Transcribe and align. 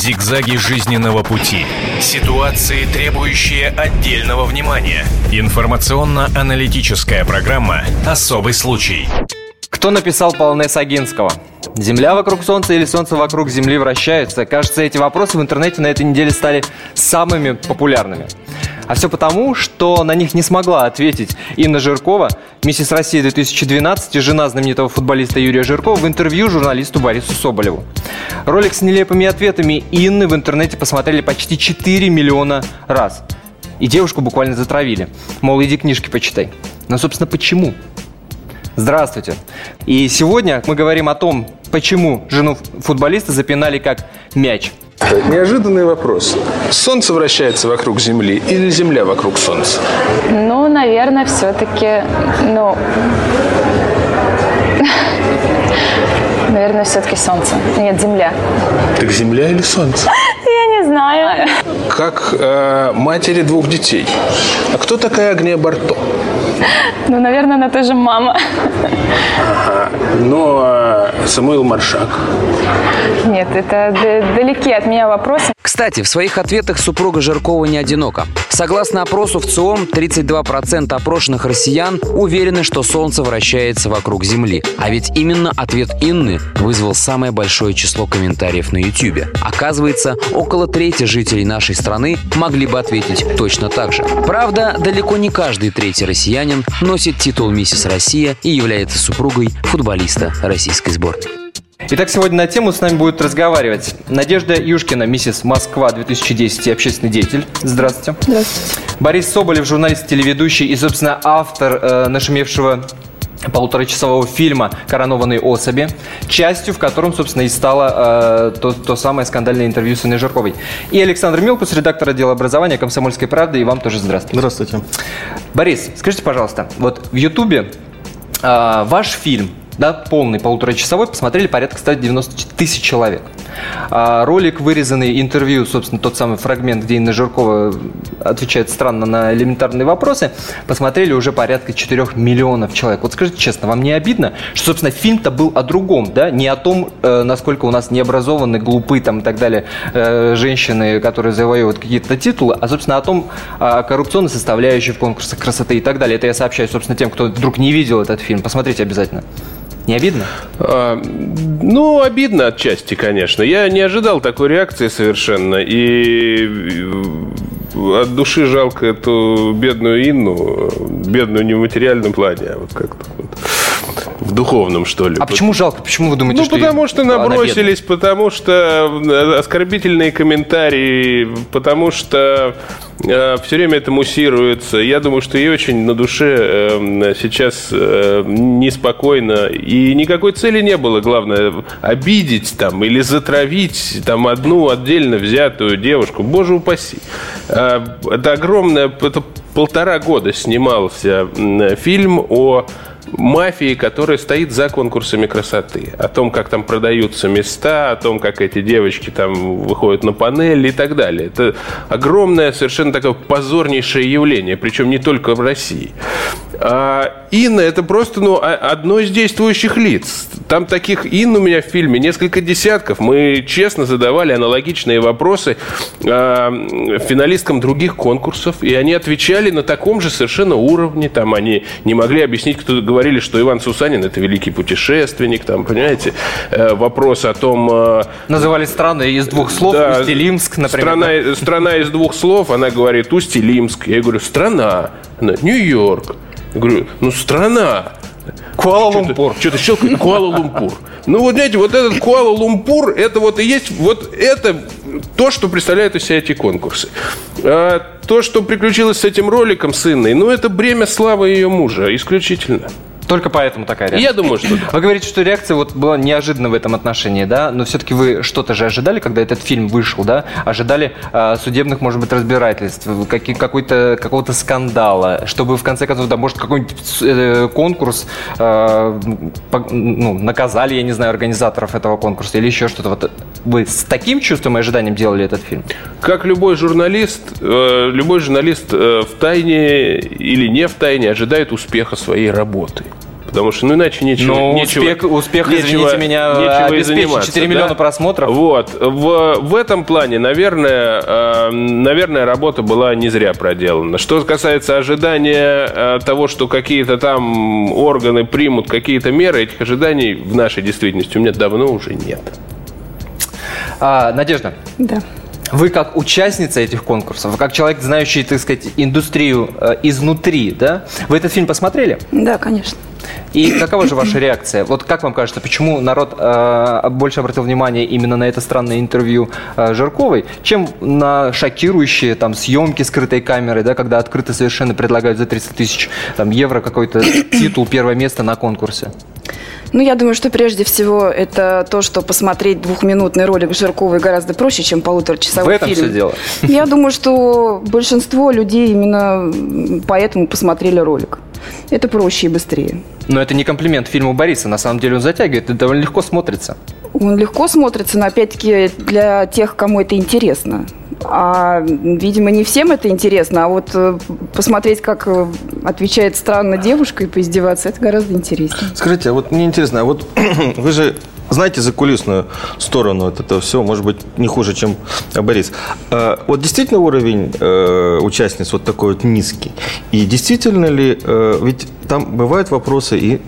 Зигзаги 0.00 0.56
жизненного 0.56 1.22
пути. 1.22 1.66
Ситуации, 2.00 2.86
требующие 2.86 3.68
отдельного 3.68 4.46
внимания. 4.46 5.04
Информационно-аналитическая 5.30 7.22
программа 7.26 7.84
«Особый 8.06 8.54
случай». 8.54 9.06
Кто 9.68 9.90
написал 9.90 10.32
полонез 10.32 10.78
Агинского? 10.78 11.30
Земля 11.76 12.14
вокруг 12.14 12.42
Солнца 12.42 12.72
или 12.72 12.86
Солнце 12.86 13.14
вокруг 13.14 13.50
Земли 13.50 13.76
вращается? 13.76 14.46
Кажется, 14.46 14.80
эти 14.82 14.96
вопросы 14.96 15.36
в 15.36 15.42
интернете 15.42 15.82
на 15.82 15.88
этой 15.88 16.06
неделе 16.06 16.30
стали 16.30 16.64
самыми 16.94 17.52
популярными. 17.52 18.26
А 18.90 18.94
все 18.94 19.08
потому, 19.08 19.54
что 19.54 20.02
на 20.02 20.16
них 20.16 20.34
не 20.34 20.42
смогла 20.42 20.84
ответить 20.84 21.36
Инна 21.54 21.78
Жиркова, 21.78 22.28
миссис 22.64 22.90
России 22.90 23.22
2012 23.22 24.16
и 24.16 24.18
жена 24.18 24.48
знаменитого 24.48 24.88
футболиста 24.88 25.38
Юрия 25.38 25.62
Жиркова 25.62 25.94
в 25.94 26.04
интервью 26.08 26.50
журналисту 26.50 26.98
Борису 26.98 27.32
Соболеву. 27.32 27.84
Ролик 28.46 28.74
с 28.74 28.82
нелепыми 28.82 29.26
ответами 29.26 29.84
Инны 29.92 30.26
в 30.26 30.34
интернете 30.34 30.76
посмотрели 30.76 31.20
почти 31.20 31.56
4 31.56 32.10
миллиона 32.10 32.64
раз. 32.88 33.22
И 33.78 33.86
девушку 33.86 34.22
буквально 34.22 34.56
затравили. 34.56 35.08
Мол, 35.40 35.62
иди 35.62 35.76
книжки 35.76 36.10
почитай. 36.10 36.50
Но, 36.88 36.98
собственно, 36.98 37.28
почему? 37.28 37.74
Здравствуйте. 38.74 39.34
И 39.86 40.08
сегодня 40.08 40.64
мы 40.66 40.74
говорим 40.74 41.08
о 41.08 41.14
том, 41.14 41.46
почему 41.70 42.26
жену 42.28 42.58
футболиста 42.80 43.30
запинали 43.30 43.78
как 43.78 44.04
мяч. 44.34 44.72
Неожиданный 45.28 45.84
вопрос. 45.84 46.36
Солнце 46.70 47.12
вращается 47.12 47.68
вокруг 47.68 48.00
Земли 48.00 48.42
или 48.48 48.70
Земля 48.70 49.04
вокруг 49.04 49.38
Солнца? 49.38 49.80
Ну, 50.30 50.68
наверное, 50.68 51.24
все-таки, 51.24 52.02
ну, 52.44 52.76
наверное, 56.50 56.84
все-таки 56.84 57.16
Солнце. 57.16 57.56
Нет, 57.78 58.00
Земля. 58.00 58.32
Так 58.98 59.10
Земля 59.10 59.48
или 59.48 59.62
Солнце? 59.62 60.08
Я 60.46 60.66
не 60.78 60.86
знаю. 60.86 61.48
Как 61.88 62.34
э, 62.38 62.92
матери 62.94 63.42
двух 63.42 63.68
детей. 63.68 64.06
А 64.74 64.78
кто 64.78 64.96
такая 64.96 65.32
Агния 65.32 65.56
Барто? 65.56 65.96
Ну, 67.08 67.18
наверное, 67.20 67.56
она 67.56 67.70
тоже 67.70 67.94
мама. 67.94 68.36
Ну, 68.82 68.88
а 69.92 71.12
Самуил 71.26 71.64
Маршак. 71.64 72.08
Нет, 73.26 73.48
это 73.54 73.94
далеки 74.36 74.72
от 74.72 74.86
меня 74.86 75.08
вопросы. 75.08 75.52
Кстати, 75.60 76.02
в 76.02 76.08
своих 76.08 76.38
ответах 76.38 76.78
супруга 76.78 77.20
Жиркова 77.20 77.64
не 77.64 77.78
одинока. 77.78 78.26
Согласно 78.48 79.02
опросу 79.02 79.38
в 79.38 79.46
ЦИОМ, 79.46 79.84
32% 79.92 80.92
опрошенных 80.92 81.44
россиян 81.44 82.00
уверены, 82.12 82.64
что 82.64 82.82
Солнце 82.82 83.22
вращается 83.22 83.88
вокруг 83.88 84.24
Земли. 84.24 84.62
А 84.78 84.90
ведь 84.90 85.10
именно 85.14 85.52
ответ 85.56 85.90
Инны 86.00 86.40
вызвал 86.56 86.94
самое 86.94 87.32
большое 87.32 87.74
число 87.74 88.06
комментариев 88.06 88.72
на 88.72 88.78
YouTube. 88.78 89.26
Оказывается, 89.40 90.16
около 90.32 90.66
трети 90.66 91.04
жителей 91.04 91.44
нашей 91.44 91.74
страны 91.74 92.18
могли 92.34 92.66
бы 92.66 92.78
ответить 92.78 93.24
точно 93.36 93.68
так 93.68 93.92
же. 93.92 94.02
Правда, 94.26 94.76
далеко 94.78 95.16
не 95.16 95.30
каждый 95.30 95.70
третий 95.70 96.04
россиянин 96.04 96.64
носит 96.80 97.16
титул 97.18 97.50
«Миссис 97.50 97.86
Россия» 97.86 98.36
и 98.42 98.50
является 98.50 98.98
супругой 98.98 99.50
футболиста 99.64 99.79
российской 100.42 100.90
сборной. 100.90 101.40
Итак, 101.88 102.10
сегодня 102.10 102.36
на 102.36 102.46
тему 102.46 102.72
с 102.72 102.80
нами 102.80 102.96
будет 102.96 103.20
разговаривать 103.20 103.94
Надежда 104.08 104.54
Юшкина, 104.54 105.04
миссис 105.04 105.42
Москва 105.44 105.90
2010 105.90 106.66
и 106.66 106.70
общественный 106.70 107.10
деятель. 107.10 107.46
Здравствуйте. 107.62 108.16
Здравствуйте. 108.20 108.94
Борис 109.00 109.28
Соболев, 109.28 109.66
журналист, 109.66 110.06
телеведущий 110.06 110.66
и, 110.66 110.76
собственно, 110.76 111.18
автор 111.24 111.80
э, 111.82 112.08
нашумевшего 112.08 112.86
полуторачасового 113.52 114.26
фильма 114.26 114.70
«Коронованные 114.86 115.40
особи», 115.40 115.88
частью 116.28 116.74
в 116.74 116.78
котором, 116.78 117.14
собственно, 117.14 117.42
и 117.42 117.48
стало 117.48 118.52
э, 118.52 118.58
то, 118.60 118.72
то 118.72 118.96
самое 118.96 119.26
скандальное 119.26 119.66
интервью 119.66 119.96
с 119.96 120.04
Инной 120.04 120.18
Жирковой. 120.18 120.54
И 120.90 121.00
Александр 121.00 121.40
Милкус, 121.40 121.72
редактор 121.72 122.10
отдела 122.10 122.32
образования 122.32 122.76
«Комсомольской 122.78 123.26
правды», 123.26 123.60
и 123.60 123.64
вам 123.64 123.80
тоже 123.80 123.98
здравствуйте. 123.98 124.36
Здравствуйте. 124.36 124.80
Борис, 125.54 125.90
скажите, 125.96 126.22
пожалуйста, 126.22 126.68
вот 126.78 127.08
в 127.10 127.16
Ютубе 127.16 127.72
э, 128.42 128.84
ваш 128.86 129.08
фильм, 129.08 129.50
да, 129.80 129.94
полный 129.94 130.38
полуторачасовой, 130.38 131.06
посмотрели 131.06 131.46
порядка 131.46 131.78
190 131.78 132.54
тысяч 132.54 132.82
человек. 132.82 133.22
А 133.90 134.26
ролик, 134.26 134.60
вырезанный 134.60 135.18
интервью, 135.22 135.64
собственно, 135.64 135.98
тот 135.98 136.18
самый 136.18 136.36
фрагмент, 136.36 136.84
где 136.84 136.96
Инна 136.96 137.14
Жиркова 137.14 137.74
отвечает 138.22 138.68
странно 138.68 139.06
на 139.06 139.32
элементарные 139.32 139.86
вопросы, 139.86 140.32
посмотрели 140.66 141.14
уже 141.14 141.32
порядка 141.32 141.72
4 141.72 142.08
миллионов 142.14 142.74
человек. 142.74 143.02
Вот 143.02 143.14
скажите 143.14 143.38
честно, 143.38 143.68
вам 143.68 143.82
не 143.82 143.92
обидно, 143.92 144.34
что, 144.52 144.66
собственно, 144.66 144.90
фильм-то 144.90 145.30
был 145.30 145.50
о 145.54 145.62
другом, 145.62 146.12
да, 146.12 146.30
не 146.30 146.46
о 146.46 146.56
том, 146.56 146.90
э, 147.00 147.22
насколько 147.22 147.64
у 147.64 147.70
нас 147.70 147.90
необразованные, 147.90 148.60
глупы 148.60 149.00
там 149.00 149.20
и 149.20 149.22
так 149.22 149.38
далее 149.38 149.64
э, 149.94 150.34
женщины, 150.36 151.00
которые 151.00 151.32
завоевывают 151.32 151.78
какие-то 151.78 152.18
титулы, 152.18 152.54
а, 152.60 152.68
собственно, 152.68 152.98
о 152.98 153.00
том, 153.00 153.30
о 153.58 153.82
коррупционной 153.82 154.30
составляющей 154.30 154.92
в 154.92 154.98
конкурсах 154.98 155.38
красоты 155.38 155.78
и 155.78 155.80
так 155.80 155.98
далее. 155.98 156.16
Это 156.16 156.26
я 156.26 156.34
сообщаю, 156.34 156.68
собственно, 156.68 156.96
тем, 156.96 157.08
кто 157.08 157.24
вдруг 157.24 157.56
не 157.56 157.72
видел 157.72 158.02
этот 158.02 158.20
фильм. 158.20 158.42
Посмотрите 158.42 158.82
обязательно. 158.82 159.24
Не 159.86 159.96
обидно? 159.96 160.26
А, 160.58 161.00
ну, 161.62 162.00
обидно 162.00 162.46
отчасти, 162.48 162.94
конечно. 162.94 163.42
Я 163.42 163.68
не 163.68 163.80
ожидал 163.80 164.20
такой 164.20 164.48
реакции 164.48 164.88
совершенно. 164.88 165.56
И 165.56 166.46
э, 167.74 168.02
от 168.02 168.14
души 168.14 168.46
жалко 168.46 168.86
эту 168.86 169.52
бедную 169.56 170.08
Инну. 170.08 170.70
Бедную 171.06 171.44
не 171.44 171.54
в 171.54 171.58
материальном 171.58 172.12
плане, 172.12 172.46
а 172.48 172.58
вот 172.58 172.72
как-то 172.72 173.04
вот 173.16 173.30
в 174.20 174.32
духовном, 174.32 174.84
что 174.84 175.08
ли. 175.08 175.16
А 175.18 175.26
почему 175.26 175.52
жалко? 175.52 175.82
Почему 175.82 176.10
вы 176.10 176.16
думаете, 176.16 176.40
Ну, 176.40 176.44
что 176.46 176.56
потому 176.56 176.86
что 176.86 177.04
набросились, 177.04 177.80
потому 177.80 178.30
что 178.30 179.00
э, 179.02 179.38
оскорбительные 179.38 180.12
комментарии, 180.12 181.28
потому 181.50 181.90
что 181.90 182.54
все 183.02 183.56
время 183.56 183.78
это 183.78 183.90
муссируется. 183.90 184.78
Я 184.78 185.00
думаю, 185.00 185.22
что 185.22 185.38
ей 185.38 185.48
очень 185.48 185.84
на 185.84 185.94
душе 185.94 186.36
э, 186.38 187.14
сейчас 187.20 187.68
э, 187.72 188.22
неспокойно. 188.26 189.46
И 189.46 189.94
никакой 189.94 190.32
цели 190.32 190.60
не 190.60 190.76
было, 190.76 191.00
главное, 191.00 191.64
обидеть 191.80 192.54
там 192.58 192.84
или 192.84 193.00
затравить 193.00 194.02
там 194.04 194.26
одну 194.26 194.68
отдельно 194.68 195.16
взятую 195.16 195.76
девушку. 195.78 196.22
Боже 196.22 196.54
упаси. 196.54 196.98
Э, 197.48 197.80
это 198.10 198.32
огромное... 198.32 198.92
Это 199.00 199.22
полтора 199.54 199.98
года 199.98 200.32
снимался 200.32 201.26
фильм 201.76 202.24
о 202.28 202.66
мафии, 203.12 203.74
которая 203.74 204.18
стоит 204.18 204.52
за 204.52 204.68
конкурсами 204.68 205.26
красоты. 205.26 205.92
О 205.98 206.08
том, 206.08 206.30
как 206.30 206.48
там 206.48 206.64
продаются 206.64 207.28
места, 207.28 207.92
о 207.92 207.96
том, 207.96 208.18
как 208.18 208.40
эти 208.40 208.62
девочки 208.62 209.10
там 209.10 209.58
выходят 209.60 210.04
на 210.04 210.12
панель 210.12 210.66
и 210.66 210.72
так 210.72 210.96
далее. 210.96 211.28
Это 211.28 211.54
огромное, 211.88 212.52
совершенно 212.52 212.92
такое 212.92 213.12
позорнейшее 213.12 214.10
явление, 214.10 214.56
причем 214.56 214.90
не 214.90 214.98
только 214.98 215.34
в 215.34 215.40
России. 215.40 215.90
А 216.60 217.26
Инна 217.30 217.60
это 217.60 217.82
просто 217.82 218.20
ну, 218.20 218.38
одно 218.40 218.98
из 218.98 219.10
действующих 219.10 219.76
лиц. 219.76 220.28
Там 220.48 220.66
таких 220.66 221.06
Ин 221.06 221.36
у 221.36 221.40
меня 221.40 221.62
в 221.62 221.64
фильме 221.64 221.98
несколько 221.98 222.40
десятков. 222.40 223.00
Мы 223.00 223.44
честно 223.46 223.86
задавали 223.86 224.32
аналогичные 224.32 225.00
вопросы 225.00 225.56
а, 226.04 226.50
финалисткам 227.08 227.60
других 227.60 227.96
конкурсов, 227.96 228.62
и 228.62 228.74
они 228.74 228.94
отвечали 228.94 229.50
на 229.50 229.62
таком 229.62 230.00
же 230.00 230.10
совершенно 230.10 230.56
уровне. 230.56 231.08
Там 231.08 231.34
они 231.34 231.64
не 231.84 231.94
могли 231.94 232.22
объяснить, 232.22 232.58
кто 232.58 232.80
говорили, 232.82 233.20
что 233.20 233.40
Иван 233.40 233.60
Сусанин 233.60 234.04
это 234.04 234.20
великий 234.20 234.50
путешественник, 234.50 235.44
там, 235.44 235.64
понимаете, 235.64 236.12
Э, 236.50 236.74
вопрос 236.74 237.24
о 237.24 237.34
том, 237.34 237.68
э, 237.72 238.02
Называли 238.28 238.64
страны 238.64 239.12
из 239.12 239.28
двух 239.28 239.50
слов, 239.50 239.74
да, 239.74 240.00
Усть-Илимск, 240.00 240.58
например. 240.58 240.86
Страна, 240.86 241.06
да? 241.06 241.34
страна 241.34 241.76
из 241.76 241.90
двух 241.90 242.14
слов, 242.14 242.50
она 242.50 242.70
говорит 242.70 243.12
Усть-Илимск. 243.12 243.86
Я 243.86 244.02
говорю, 244.02 244.20
страна. 244.20 244.90
Нью-Йорк. 245.20 246.16
Я 246.54 246.60
говорю, 246.60 246.86
ну 247.00 247.12
страна. 247.12 247.92
Куала-Лумпур. 248.56 249.34
Что-то 249.38 249.58
щелкает. 249.58 249.98
Куала-Лумпур. 249.98 250.72
Ну, 251.06 251.20
вот 251.20 251.34
знаете, 251.34 251.58
вот 251.58 251.74
этот 251.74 251.98
Куала-Лумпур, 251.98 252.90
это 252.90 253.20
вот 253.20 253.38
и 253.38 253.44
есть, 253.44 253.70
вот 253.70 254.12
это 254.14 254.64
то, 255.16 255.30
что 255.30 255.48
представляют 255.48 255.96
из 255.96 256.04
себя 256.04 256.18
эти 256.18 256.34
конкурсы. 256.34 256.88
А 257.42 257.80
то, 258.06 258.22
что 258.22 258.42
приключилось 258.42 258.98
с 258.98 259.04
этим 259.04 259.30
роликом 259.30 259.72
с 259.72 259.90
Инной, 259.90 260.14
ну, 260.14 260.28
это 260.28 260.48
бремя 260.48 260.86
славы 260.86 261.30
ее 261.30 261.48
мужа, 261.48 261.94
исключительно. 261.94 262.68
Только 263.10 263.28
поэтому 263.28 263.66
такая 263.66 263.88
реакция. 263.88 264.08
Я 264.08 264.12
думаю, 264.12 264.38
что. 264.38 264.56
Вы 264.72 264.80
говорите, 264.80 265.08
что 265.08 265.22
реакция 265.22 265.56
вот 265.56 265.74
была 265.74 265.96
неожиданна 265.98 266.48
в 266.48 266.54
этом 266.54 266.76
отношении, 266.76 267.24
да? 267.24 267.50
Но 267.50 267.64
все-таки 267.64 267.92
вы 267.92 268.22
что-то 268.22 268.54
же 268.54 268.66
ожидали, 268.66 269.00
когда 269.00 269.20
этот 269.20 269.42
фильм 269.42 269.66
вышел, 269.66 270.04
да? 270.04 270.26
Ожидали 270.44 270.92
э, 271.12 271.34
судебных, 271.42 271.80
может 271.80 271.98
быть, 271.98 272.12
разбирательств, 272.12 272.88
каки- 273.08 273.34
какой-то, 273.34 273.98
какого-то 274.00 274.32
скандала, 274.32 275.26
чтобы 275.26 275.56
в 275.56 275.62
конце 275.64 275.88
концов, 275.88 276.06
да, 276.06 276.16
может, 276.16 276.38
какой-нибудь 276.38 276.76
э, 277.02 277.48
конкурс 277.52 278.06
э, 278.38 279.00
по- 279.50 279.66
ну, 279.72 280.14
наказали, 280.16 280.74
я 280.74 280.84
не 280.84 280.92
знаю, 280.92 281.10
организаторов 281.10 281.74
этого 281.74 281.96
конкурса 281.96 282.38
или 282.38 282.46
еще 282.46 282.68
что-то. 282.68 282.90
Вот 282.90 283.10
вы 283.44 283.66
с 283.66 283.82
таким 283.82 284.20
чувством 284.20 284.56
и 284.56 284.60
ожиданием 284.60 284.94
делали 284.94 285.24
этот 285.24 285.42
фильм? 285.42 285.64
Как 286.00 286.24
любой 286.24 286.54
журналист, 286.54 287.38
э, 287.40 287.90
любой 287.92 288.20
журналист 288.20 288.72
э, 288.72 289.02
в 289.02 289.18
тайне 289.18 289.98
или 289.98 290.46
не 290.46 290.68
в 290.68 290.74
тайне 290.74 291.10
ожидает 291.10 291.50
успеха 291.50 291.96
своей 291.96 292.30
работы. 292.30 292.84
Потому 293.30 293.52
что, 293.52 293.66
ну, 293.66 293.74
иначе 293.74 294.04
нечего... 294.04 294.34
Ну, 294.34 294.52
нечего, 294.54 294.82
успех, 294.82 295.10
успех 295.10 295.48
нечего- 295.48 295.66
извините 295.66 295.96
меня, 295.96 296.28
нечего 296.34 296.44
и 296.44 296.76
обеспечит 296.76 296.86
заниматься, 296.86 297.26
4 297.28 297.46
миллиона 297.46 297.68
да? 297.70 297.74
просмотров. 297.74 298.30
Вот. 298.30 298.74
В, 298.78 299.36
в 299.40 299.54
этом 299.54 299.84
плане, 299.84 300.18
наверное, 300.18 301.00
э, 301.00 301.50
наверное, 301.50 302.24
работа 302.24 302.62
была 302.62 302.94
не 302.94 303.08
зря 303.08 303.32
проделана. 303.32 303.98
Что 303.98 304.20
касается 304.24 304.76
ожидания 304.76 305.66
э, 305.66 305.98
того, 306.04 306.28
что 306.28 306.48
какие-то 306.48 306.98
там 306.98 307.72
органы 307.72 308.24
примут 308.24 308.68
какие-то 308.68 309.10
меры, 309.10 309.42
этих 309.44 309.60
ожиданий 309.60 310.14
в 310.14 310.34
нашей 310.34 310.62
действительности 310.62 311.16
у 311.16 311.20
меня 311.20 311.32
давно 311.32 311.66
уже 311.66 311.94
нет. 311.94 312.20
А, 313.80 314.12
Надежда, 314.12 314.52
Да. 314.78 314.98
вы 315.52 315.70
как 315.70 315.96
участница 315.96 316.60
этих 316.60 316.84
конкурсов, 316.84 317.36
как 317.36 317.52
человек, 317.52 317.80
знающий, 317.80 318.22
так 318.22 318.38
сказать, 318.40 318.66
индустрию 318.76 319.50
э, 319.60 319.76
изнутри, 319.82 320.50
да? 320.50 320.84
Вы 321.08 321.16
этот 321.16 321.32
фильм 321.32 321.46
посмотрели? 321.46 321.98
Да, 322.12 322.36
конечно. 322.38 322.76
И 323.32 323.52
какова 323.52 323.86
же 323.86 323.94
ваша 323.94 324.18
реакция? 324.18 324.64
Вот 324.64 324.84
как 324.84 325.02
вам 325.02 325.14
кажется, 325.14 325.40
почему 325.40 325.80
народ 325.80 326.14
э, 326.18 326.88
больше 326.90 327.20
обратил 327.20 327.42
внимание 327.42 327.84
именно 327.84 328.16
на 328.16 328.28
это 328.28 328.40
странное 328.40 328.80
интервью 328.80 329.30
э, 329.56 329.74
Жирковой, 329.74 330.24
чем 330.42 330.68
на 330.80 331.32
шокирующие 331.32 332.14
там 332.14 332.34
съемки 332.34 332.82
скрытой 332.82 333.20
камерой, 333.20 333.62
да, 333.62 333.74
когда 333.74 333.98
открыто 333.98 334.32
совершенно 334.32 334.74
предлагают 334.74 335.18
за 335.18 335.26
300 335.26 335.54
тысяч 335.54 335.90
там, 336.16 336.30
евро 336.30 336.60
какой-то 336.60 337.00
титул 337.32 337.66
первое 337.66 337.94
место 337.94 338.22
на 338.22 338.36
конкурсе? 338.36 338.90
Ну, 339.72 339.80
я 339.80 339.94
думаю, 339.94 340.14
что 340.14 340.30
прежде 340.30 340.64
всего 340.64 341.04
это 341.04 341.66
то, 341.70 341.80
что 341.82 342.02
посмотреть 342.02 342.60
двухминутный 342.60 343.24
ролик 343.24 343.54
Жирковой 343.54 344.00
гораздо 344.00 344.34
проще, 344.34 344.62
чем 344.62 344.80
полуторачасовой 344.80 345.52
В 345.52 345.56
этом 345.56 345.68
фильм. 345.68 345.84
все 345.84 345.92
дело. 345.92 346.12
Я 346.42 346.66
думаю, 346.66 346.90
что 346.90 347.62
большинство 347.64 348.30
людей 348.30 348.72
именно 348.72 349.32
поэтому 349.86 350.26
посмотрели 350.26 350.80
ролик. 350.80 351.18
Это 351.70 351.88
проще 351.88 352.26
и 352.26 352.30
быстрее. 352.30 352.82
Но 353.08 353.20
это 353.20 353.34
не 353.34 353.44
комплимент 353.44 353.88
фильму 353.88 354.12
Бориса, 354.14 354.48
на 354.48 354.58
самом 354.58 354.80
деле 354.80 354.96
он 354.96 355.00
затягивает, 355.00 355.44
это 355.44 355.54
довольно 355.54 355.82
легко 355.82 356.02
смотрится. 356.02 356.56
Он 356.92 357.16
легко 357.16 357.48
смотрится, 357.48 357.98
но 357.98 358.06
опять-таки 358.06 358.70
для 358.78 359.26
тех, 359.26 359.56
кому 359.56 359.80
это 359.80 359.94
интересно. 359.94 360.66
А, 361.04 361.60
видимо, 361.60 362.30
не 362.30 362.44
всем 362.44 362.72
это 362.72 362.88
интересно, 362.88 363.46
а 363.46 363.48
вот 363.48 363.70
э, 363.74 363.98
посмотреть, 364.34 364.82
как 364.82 365.06
э, 365.06 365.26
отвечает 365.64 366.14
странно 366.16 366.58
девушка 366.58 367.04
и 367.04 367.06
поиздеваться, 367.06 367.70
это 367.70 367.80
гораздо 367.80 368.12
интереснее. 368.14 368.70
Скажите, 368.74 369.10
а 369.10 369.12
вот 369.12 369.30
мне 369.30 369.46
интересно, 369.46 369.80
а 369.80 369.84
вот 369.84 370.06
вы 370.56 370.72
же 370.72 370.96
знаете 371.30 371.60
закулисную 371.60 372.26
сторону 372.58 373.06
от 373.06 373.20
этого 373.20 373.40
всего, 373.40 373.62
может 373.62 373.84
быть, 373.84 373.96
не 374.18 374.26
хуже, 374.26 374.54
чем 374.54 374.76
Борис. 375.14 375.52
А 375.90 376.22
вот 376.26 376.40
действительно 376.40 376.80
уровень 376.80 377.32
э, 377.38 377.98
участниц 378.02 378.52
вот 378.52 378.64
такой 378.64 378.94
вот 378.94 379.04
низкий? 379.04 379.52
И 379.92 380.04
действительно 380.04 380.66
ли, 380.66 380.98
э, 381.02 381.38
ведь 381.42 381.66
там 381.88 382.16
бывают 382.16 382.50
вопросы 382.50 382.98
и 382.98 383.20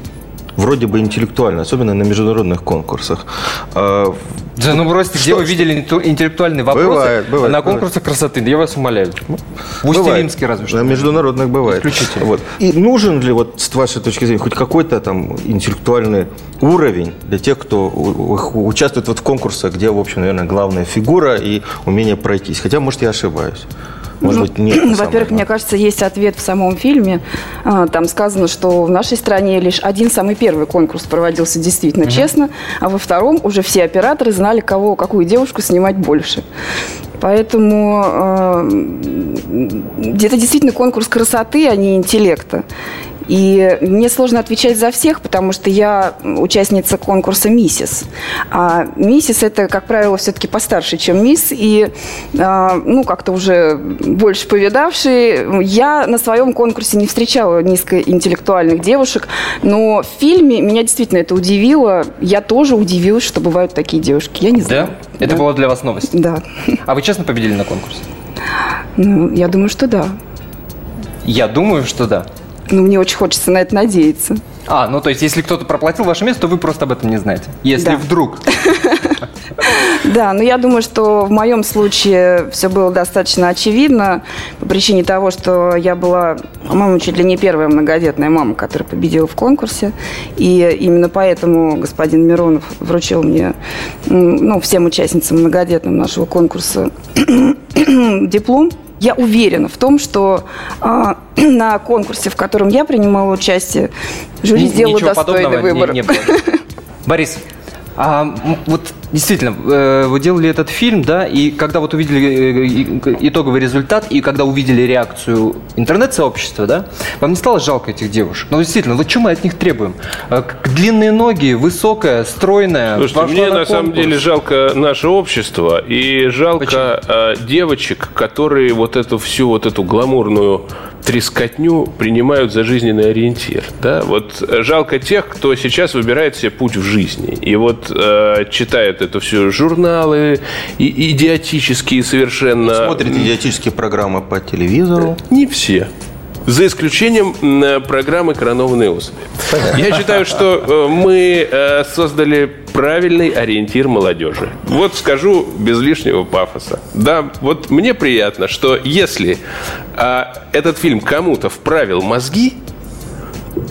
вроде 0.56 0.86
бы 0.86 0.98
интеллектуальные, 1.00 1.62
особенно 1.62 1.94
на 1.94 2.02
международных 2.02 2.62
конкурсах. 2.62 3.26
А, 3.74 4.14
Да 4.56 4.74
ну 4.74 4.88
просто, 4.88 5.18
где 5.18 5.34
вы 5.34 5.44
видели 5.44 5.80
интеллектуальные 5.80 6.64
вопросы 6.64 6.88
Бывает, 6.88 7.24
бывает, 7.30 7.52
на 7.52 7.60
бывает. 7.60 7.64
конкурсах 7.64 8.02
красоты? 8.02 8.40
Я 8.40 8.56
вас 8.58 8.76
умоляю. 8.76 9.12
В 9.12 9.84
Бывает. 9.84 10.00
Усть-Илимске 10.00 10.46
разве 10.46 10.66
что. 10.66 10.76
На 10.76 10.82
международных 10.82 11.48
бывает. 11.48 11.78
Исключительно. 11.84 12.24
Вот. 12.26 12.40
И 12.58 12.72
нужен 12.72 13.20
ли, 13.20 13.32
вот 13.32 13.60
с 13.60 13.74
вашей 13.74 14.02
точки 14.02 14.24
зрения, 14.24 14.40
хоть 14.40 14.54
какой-то 14.54 15.00
там 15.00 15.36
интеллектуальный 15.44 16.26
уровень 16.60 17.12
для 17.24 17.38
тех, 17.38 17.58
кто 17.58 17.88
участвует 17.88 19.08
вот 19.08 19.18
в 19.18 19.22
конкурсах, 19.22 19.74
где, 19.74 19.90
в 19.90 19.98
общем, 19.98 20.20
наверное, 20.20 20.44
главная 20.44 20.84
фигура 20.84 21.36
и 21.36 21.62
умение 21.86 22.16
пройтись? 22.16 22.60
Хотя, 22.60 22.78
может, 22.80 23.02
я 23.02 23.10
ошибаюсь. 23.10 23.64
Может 24.22 24.40
быть, 24.42 24.58
нет. 24.58 24.80
Ну, 24.84 24.94
Во-первых, 24.94 25.30
мне 25.30 25.44
кажется, 25.44 25.76
есть 25.76 26.02
ответ 26.02 26.36
в 26.36 26.40
самом 26.40 26.76
фильме. 26.76 27.20
А, 27.64 27.86
Там 27.86 28.06
сказано, 28.06 28.48
что 28.48 28.84
в 28.84 28.90
нашей 28.90 29.16
стране 29.16 29.60
лишь 29.60 29.80
один 29.80 30.10
самый 30.10 30.34
первый 30.34 30.66
конкурс 30.66 31.04
проводился 31.04 31.58
действительно 31.58 32.10
честно, 32.10 32.50
а 32.80 32.88
во 32.88 32.98
втором 32.98 33.40
уже 33.42 33.62
все 33.62 33.84
операторы 33.84 34.32
знали, 34.32 34.60
кого, 34.60 34.96
какую 34.96 35.24
девушку 35.24 35.60
снимать 35.62 35.96
больше. 35.96 36.42
Поэтому 37.20 38.02
э, 38.04 38.68
это 40.26 40.36
действительно 40.36 40.72
конкурс 40.72 41.06
красоты, 41.06 41.68
а 41.68 41.76
не 41.76 41.96
интеллекта. 41.96 42.64
И 43.28 43.78
мне 43.80 44.08
сложно 44.08 44.40
отвечать 44.40 44.78
за 44.78 44.90
всех, 44.90 45.20
потому 45.20 45.52
что 45.52 45.70
я 45.70 46.14
участница 46.24 46.96
конкурса 46.98 47.48
«Миссис». 47.50 48.04
А 48.50 48.86
«Миссис»– 48.96 49.42
это, 49.44 49.68
как 49.68 49.86
правило, 49.86 50.16
все-таки 50.16 50.46
постарше, 50.48 50.96
чем 50.96 51.22
«Мисс», 51.24 51.48
и, 51.50 51.92
а, 52.38 52.74
ну, 52.84 53.04
как-то 53.04 53.32
уже 53.32 53.76
больше 53.76 54.46
повидавшие. 54.48 55.46
Я 55.62 56.06
на 56.06 56.18
своем 56.18 56.52
конкурсе 56.52 56.96
не 56.96 57.06
встречала 57.06 57.62
низкоинтеллектуальных 57.62 58.80
девушек, 58.80 59.28
но 59.62 60.02
в 60.02 60.20
фильме 60.20 60.60
меня 60.60 60.82
действительно 60.82 61.18
это 61.18 61.34
удивило. 61.34 62.04
Я 62.20 62.40
тоже 62.40 62.74
удивилась, 62.76 63.22
что 63.24 63.40
бывают 63.40 63.74
такие 63.74 64.02
девушки. 64.02 64.44
Я 64.44 64.50
не 64.50 64.60
Да? 64.62 64.66
знаю. 64.66 64.88
Это 65.18 65.36
была 65.36 65.52
для 65.52 65.68
вас 65.68 65.82
новость. 65.82 66.10
Да. 66.12 66.42
А 66.86 66.94
вы 66.94 67.02
честно 67.02 67.24
победили 67.24 67.54
на 67.54 67.64
конкурсе? 67.64 67.98
Ну, 68.96 69.30
я 69.32 69.48
думаю, 69.48 69.68
что 69.68 69.86
да. 69.86 70.06
Я 71.24 71.46
думаю, 71.48 71.84
что 71.84 72.06
да. 72.06 72.26
Но 72.70 72.82
мне 72.82 72.98
очень 72.98 73.16
хочется 73.16 73.50
на 73.50 73.58
это 73.58 73.74
надеяться. 73.74 74.36
А, 74.66 74.88
ну 74.88 75.00
то 75.00 75.10
есть, 75.10 75.22
если 75.22 75.42
кто-то 75.42 75.64
проплатил 75.64 76.04
ваше 76.04 76.24
место, 76.24 76.42
то 76.42 76.48
вы 76.48 76.56
просто 76.56 76.84
об 76.84 76.92
этом 76.92 77.10
не 77.10 77.18
знаете. 77.18 77.44
Если 77.62 77.86
Да. 77.90 77.96
вдруг. 77.96 78.38
Да, 80.04 80.32
но 80.32 80.42
я 80.42 80.58
думаю, 80.58 80.82
что 80.82 81.24
в 81.26 81.30
моем 81.30 81.62
случае 81.62 82.48
все 82.50 82.68
было 82.68 82.90
достаточно 82.90 83.48
очевидно 83.48 84.22
по 84.60 84.66
причине 84.66 85.04
того, 85.04 85.30
что 85.30 85.76
я 85.76 85.94
была, 85.94 86.36
по-моему, 86.66 86.98
чуть 86.98 87.16
ли 87.16 87.24
не 87.24 87.36
первая 87.36 87.68
многодетная 87.68 88.30
мама, 88.30 88.54
которая 88.54 88.88
победила 88.88 89.26
в 89.26 89.34
конкурсе. 89.34 89.92
И 90.36 90.76
именно 90.80 91.08
поэтому 91.08 91.76
господин 91.76 92.26
Миронов 92.26 92.64
вручил 92.80 93.22
мне, 93.22 93.54
ну, 94.06 94.60
всем 94.60 94.86
участницам 94.86 95.38
многодетным 95.38 95.96
нашего 95.96 96.24
конкурса 96.24 96.90
диплом. 97.76 98.70
Я 99.02 99.14
уверена 99.14 99.68
в 99.68 99.76
том, 99.78 99.98
что 99.98 100.44
а, 100.80 101.16
на 101.36 101.76
конкурсе, 101.80 102.30
в 102.30 102.36
котором 102.36 102.68
я 102.68 102.84
принимала 102.84 103.32
участие, 103.32 103.90
жюри 104.44 104.62
Ни- 104.62 104.68
сделало 104.68 105.00
достойный 105.00 105.42
подобного 105.44 105.66
не- 105.66 105.72
выбор. 105.72 105.92
не 105.92 106.02
было. 106.02 106.16
Борис, 107.06 107.38
а 107.96 108.34
вот 108.66 108.80
действительно, 109.12 109.54
э, 109.70 110.06
вы 110.06 110.18
делали 110.20 110.48
этот 110.48 110.70
фильм, 110.70 111.02
да, 111.02 111.26
и 111.26 111.50
когда 111.50 111.80
вот 111.80 111.92
увидели 111.94 112.20
э, 112.20 112.66
и- 112.66 113.28
итоговый 113.28 113.60
результат, 113.60 114.06
и 114.10 114.20
когда 114.20 114.44
увидели 114.44 114.82
реакцию 114.82 115.56
интернет-сообщества, 115.76 116.66
да, 116.66 116.86
вам 117.20 117.30
не 117.30 117.36
стало 117.36 117.60
жалко 117.60 117.90
этих 117.90 118.10
девушек? 118.10 118.48
Ну, 118.50 118.58
действительно, 118.58 118.94
вот 118.94 119.10
что 119.10 119.20
мы 119.20 119.30
от 119.32 119.44
них 119.44 119.54
требуем? 119.54 119.94
Э, 120.30 120.42
Длинные 120.74 121.12
ноги, 121.12 121.52
высокая, 121.52 122.24
стройная. 122.24 122.96
Слушайте, 122.96 123.26
мне 123.32 123.50
на 123.50 123.64
самом 123.66 123.86
конкурс. 123.86 124.04
деле 124.04 124.18
жалко 124.18 124.72
наше 124.74 125.08
общество 125.08 125.78
и 125.78 126.28
жалко 126.28 127.00
э, 127.06 127.34
девочек, 127.46 128.08
которые 128.14 128.72
вот 128.72 128.96
эту 128.96 129.18
всю 129.18 129.48
вот 129.48 129.66
эту 129.66 129.82
гламурную 129.84 130.62
трескотню 131.04 131.86
принимают 131.98 132.52
за 132.52 132.64
жизненный 132.64 133.10
ориентир. 133.10 133.64
Да? 133.80 134.02
Вот 134.02 134.42
э, 134.46 134.62
жалко 134.62 134.98
тех, 134.98 135.28
кто 135.28 135.54
сейчас 135.54 135.94
выбирает 135.94 136.36
себе 136.36 136.50
путь 136.50 136.76
в 136.76 136.82
жизни. 136.82 137.36
И 137.40 137.56
вот 137.56 137.90
э, 137.94 138.44
читает 138.50 139.02
это 139.02 139.20
все 139.20 139.50
журналы, 139.50 140.40
и 140.78 141.12
идиотические 141.12 142.02
совершенно. 142.02 142.86
Смотрите 142.86 143.20
идиотические 143.20 143.72
программы 143.72 144.22
по 144.22 144.40
телевизору. 144.40 145.16
Не 145.30 145.46
все. 145.46 145.88
За 146.46 146.66
исключением 146.66 147.34
м, 147.40 147.82
программы 147.82 148.34
«Коронованные 148.34 148.90
особи». 148.90 149.18
Я 149.76 149.96
считаю, 149.96 150.24
что 150.26 150.64
э, 150.66 150.88
мы 150.88 151.46
э, 151.50 151.84
создали 151.84 152.50
правильный 152.72 153.28
ориентир 153.28 153.86
молодежи. 153.86 154.48
Вот 154.64 154.94
скажу 154.96 155.46
без 155.58 155.78
лишнего 155.80 156.24
пафоса. 156.24 156.80
Да, 156.94 157.30
вот 157.40 157.70
мне 157.70 157.94
приятно, 157.94 158.48
что 158.48 158.76
если 158.82 159.38
а, 159.94 160.32
этот 160.52 160.78
фильм 160.78 161.00
кому-то 161.00 161.50
вправил 161.50 162.00
мозги, 162.00 162.54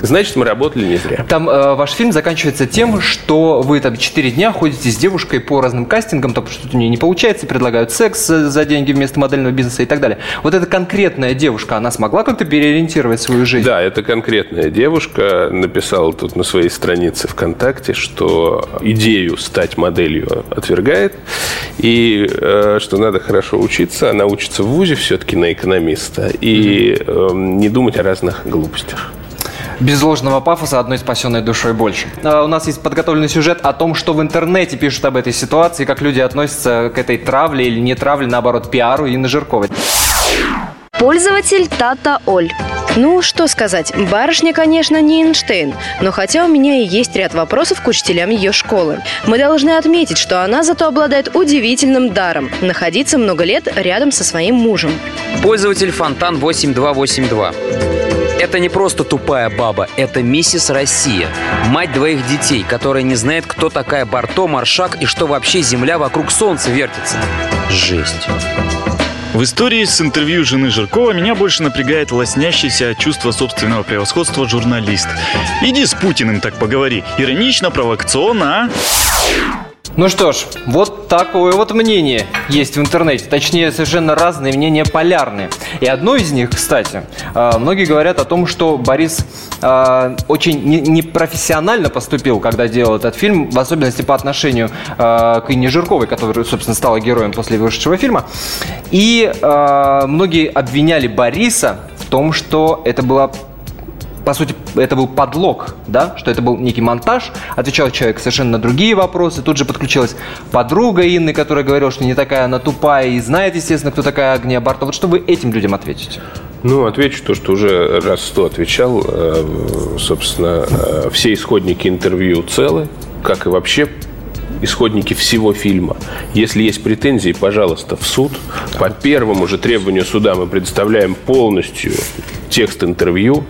значит, 0.02 0.36
мы 0.36 0.46
работали 0.46 0.86
не 0.86 0.98
зря. 0.98 1.26
Там 1.28 1.50
э, 1.50 1.76
ваш 1.76 1.92
фильм 1.92 2.12
заканчивается 2.12 2.68
тем, 2.68 3.02
что 3.02 3.62
вы 3.62 3.80
там 3.80 3.98
4 3.98 4.32
дня 4.32 4.52
ходите 4.52 4.90
с 4.90 4.98
девушкой 4.98 5.40
по 5.40 5.62
разным 5.62 5.86
кастингам, 5.86 6.34
там 6.34 6.48
что-то 6.48 6.76
у 6.76 6.80
нее 6.80 6.90
не 6.90 6.98
получается, 6.98 7.48
предлагают 7.48 7.92
секс 7.92 8.30
э, 8.30 8.50
за 8.50 8.66
деньги 8.66 8.92
вместо 8.92 9.20
модельного 9.20 9.52
бизнеса 9.52 9.84
и 9.84 9.86
так 9.86 10.00
далее. 10.00 10.20
Вот 10.44 10.54
эта 10.54 10.66
конкретная 10.66 11.34
девушка, 11.34 11.78
она 11.78 11.92
смогла 11.92 12.24
как-то 12.24 12.46
переориентировать 12.46 13.22
свою 13.22 13.46
жизнь? 13.46 13.66
Да, 13.66 13.82
это 13.82 14.04
конкретная 14.04 14.70
девушка 14.70 15.50
написала 15.52 16.14
тут 16.14 16.36
на 16.36 16.44
своей 16.44 16.70
странице 16.70 17.28
ВКонтакте, 17.28 17.94
что 17.94 18.68
идею 18.82 19.38
стать 19.38 19.78
моделью 19.78 20.46
отвергает, 20.50 21.16
и 21.78 22.28
э, 22.30 22.80
что 22.80 22.98
надо 22.98 23.20
хорошо 23.20 23.60
учиться. 23.60 24.10
Она 24.10 24.26
учится 24.26 24.64
в 24.64 24.68
ВУЗе 24.68 24.96
все-таки 24.96 25.36
на 25.36 25.52
экономиста, 25.52 26.30
и 26.42 26.98
э, 27.00 27.30
не 27.34 27.70
думать 27.70 27.98
о 27.98 28.04
разных 28.04 28.42
глупостях. 28.46 29.12
Без 29.82 30.00
ложного 30.04 30.42
пафоса 30.42 30.80
одной 30.80 31.00
спасенной 31.00 31.42
душой 31.42 31.74
больше. 31.74 32.06
А, 32.24 32.44
У 32.44 32.48
нас 32.48 32.68
есть 32.68 32.82
подготовленный 32.84 33.30
сюжет 33.30 33.62
о 33.64 33.74
том, 33.74 33.96
что 33.96 34.14
в 34.14 34.22
интернете 34.22 34.78
пишут 34.78 35.06
об 35.06 35.18
этой 35.18 35.34
ситуации, 35.34 35.86
как 35.86 36.02
люди 36.02 36.20
относятся 36.20 36.92
к 36.94 37.00
этой 37.00 37.18
травле 37.18 37.66
или 37.66 37.80
не 37.80 37.96
травле, 37.96 38.28
наоборот, 38.28 38.70
пиару 38.70 39.08
Инны 39.08 39.28
Жирковой. 39.28 39.70
Пользователь 40.92 41.68
Тата 41.68 42.20
Оль. 42.28 42.52
Ну, 42.96 43.24
что 43.24 43.48
сказать, 43.48 43.92
барышня, 44.12 44.54
конечно, 44.54 45.02
не 45.02 45.24
Эйнштейн, 45.24 45.74
но 46.00 46.12
хотя 46.12 46.46
у 46.46 46.48
меня 46.48 46.76
и 46.80 46.86
есть 46.86 47.16
ряд 47.16 47.34
вопросов 47.34 47.82
к 47.82 47.88
учителям 47.88 48.30
ее 48.30 48.52
школы. 48.52 49.02
Мы 49.26 49.40
должны 49.40 49.72
отметить, 49.72 50.20
что 50.20 50.44
она 50.44 50.62
зато 50.62 50.86
обладает 50.86 51.36
удивительным 51.36 52.14
даром– 52.14 52.52
находиться 52.62 53.18
много 53.18 53.46
лет 53.46 53.68
рядом 53.76 54.12
со 54.12 54.24
своим 54.24 54.56
мужем. 54.56 54.92
Пользователь 55.42 55.90
Фонтан 55.90 56.36
8282. 56.38 58.11
Это 58.52 58.60
не 58.60 58.68
просто 58.68 59.06
тупая 59.06 59.50
баба, 59.50 59.88
это 59.96 60.22
миссис 60.22 60.70
Россия. 60.70 61.30
Мать 61.68 61.94
двоих 61.94 62.28
детей, 62.28 62.66
которая 62.68 63.02
не 63.02 63.16
знает, 63.16 63.46
кто 63.48 63.70
такая 63.70 64.06
Барто, 64.06 64.46
Маршак 64.46 65.02
и 65.02 65.06
что 65.06 65.26
вообще 65.26 65.62
Земля 65.62 65.98
вокруг 65.98 66.32
Солнца 66.32 66.70
вертится. 66.70 67.16
Жесть. 67.70 68.28
В 69.34 69.42
истории 69.42 69.86
с 69.86 70.02
интервью 70.02 70.44
жены 70.44 70.70
Жиркова 70.70 71.14
меня 71.14 71.34
больше 71.34 71.64
напрягает 71.64 72.12
лоснящееся 72.12 72.94
чувство 72.96 73.32
собственного 73.32 73.84
превосходства 73.84 74.46
журналист. 74.46 75.08
Иди 75.62 75.86
с 75.86 75.94
Путиным 75.94 76.42
так 76.42 76.56
поговори. 76.56 77.06
Иронично, 77.18 77.72
провокационно, 77.72 78.66
а? 78.66 79.61
Ну 79.98 80.08
что 80.08 80.32
ж, 80.32 80.46
вот 80.68 81.10
такое 81.10 81.52
вот 81.52 81.74
мнение 81.74 82.26
есть 82.48 82.78
в 82.78 82.80
интернете. 82.80 83.26
Точнее, 83.26 83.74
совершенно 83.74 84.16
разные 84.16 84.54
мнения 84.54 84.86
полярные. 84.86 85.50
И 85.82 85.86
одно 85.86 86.16
из 86.16 86.32
них, 86.32 86.52
кстати, 86.52 87.04
э, 87.36 87.52
многие 87.58 87.86
говорят 87.86 88.18
о 88.20 88.24
том, 88.24 88.48
что 88.48 88.78
Борис 88.78 89.26
э, 89.62 90.16
очень 90.30 90.64
непрофессионально 90.64 91.90
поступил, 91.90 92.40
когда 92.40 92.70
делал 92.70 92.96
этот 92.96 93.16
фильм, 93.16 93.50
в 93.50 93.60
особенности 93.60 94.02
по 94.02 94.16
отношению 94.16 94.70
э, 94.98 95.42
к 95.46 95.46
Инне 95.50 95.68
Жирковой, 95.68 96.08
которая, 96.08 96.46
собственно, 96.46 96.74
стала 96.76 97.00
героем 97.02 97.34
после 97.34 97.58
вышедшего 97.58 97.98
фильма. 97.98 98.26
И 98.92 99.32
многие 99.42 100.48
обвиняли 100.48 101.08
Бориса 101.08 101.80
в 101.98 102.06
том, 102.06 102.34
что 102.34 102.82
это 102.86 103.04
была 103.04 103.32
по 104.26 104.34
сути, 104.34 104.56
это 104.76 104.96
был 104.96 105.08
подлог, 105.08 105.76
да, 105.88 106.16
что 106.18 106.32
это 106.32 106.42
был 106.42 106.58
некий 106.58 106.82
монтаж, 106.82 107.32
отвечал 107.56 107.90
человек 107.92 108.20
совершенно 108.20 108.52
на 108.52 108.60
другие 108.60 108.96
вопросы, 108.96 109.42
тут 109.42 109.58
же 109.58 109.66
подключилась 109.66 110.16
подруга 110.52 111.04
Инны, 111.04 111.34
которая 111.34 111.64
говорила, 111.64 111.92
что 111.92 112.04
не 112.04 112.14
такая 112.14 112.46
она 112.46 112.60
тупая 112.60 113.08
и 113.08 113.20
знает, 113.20 113.56
естественно, 113.56 113.92
кто 113.92 114.02
такая 114.02 114.34
Агния 114.34 114.60
Барто. 114.60 114.86
Вот 114.86 114.96
что 114.96 115.08
вы 115.08 115.20
этим 115.20 115.52
людям 115.52 115.74
ответите? 115.74 116.22
Ну, 116.64 116.86
отвечу 116.86 117.24
то, 117.24 117.34
что 117.34 117.54
уже 117.54 118.00
раз 118.02 118.22
сто 118.22 118.46
отвечал. 118.46 119.04
Э, 119.08 119.98
собственно, 119.98 120.66
э, 120.70 121.10
все 121.12 121.34
исходники 121.34 121.88
интервью 121.88 122.44
целы, 122.44 122.88
как 123.24 123.48
и 123.48 123.50
вообще 123.50 123.90
исходники 124.62 125.16
всего 125.16 125.54
фильма. 125.54 125.98
Если 126.36 126.62
есть 126.62 126.84
претензии, 126.84 127.34
пожалуйста, 127.34 127.96
в 127.96 128.06
суд. 128.06 128.32
По 128.80 128.92
первому 128.92 129.48
же 129.48 129.58
требованию 129.58 130.06
суда 130.06 130.36
мы 130.36 130.46
предоставляем 130.46 131.16
полностью 131.16 131.94
текст 132.50 132.84
интервью, 132.84 133.44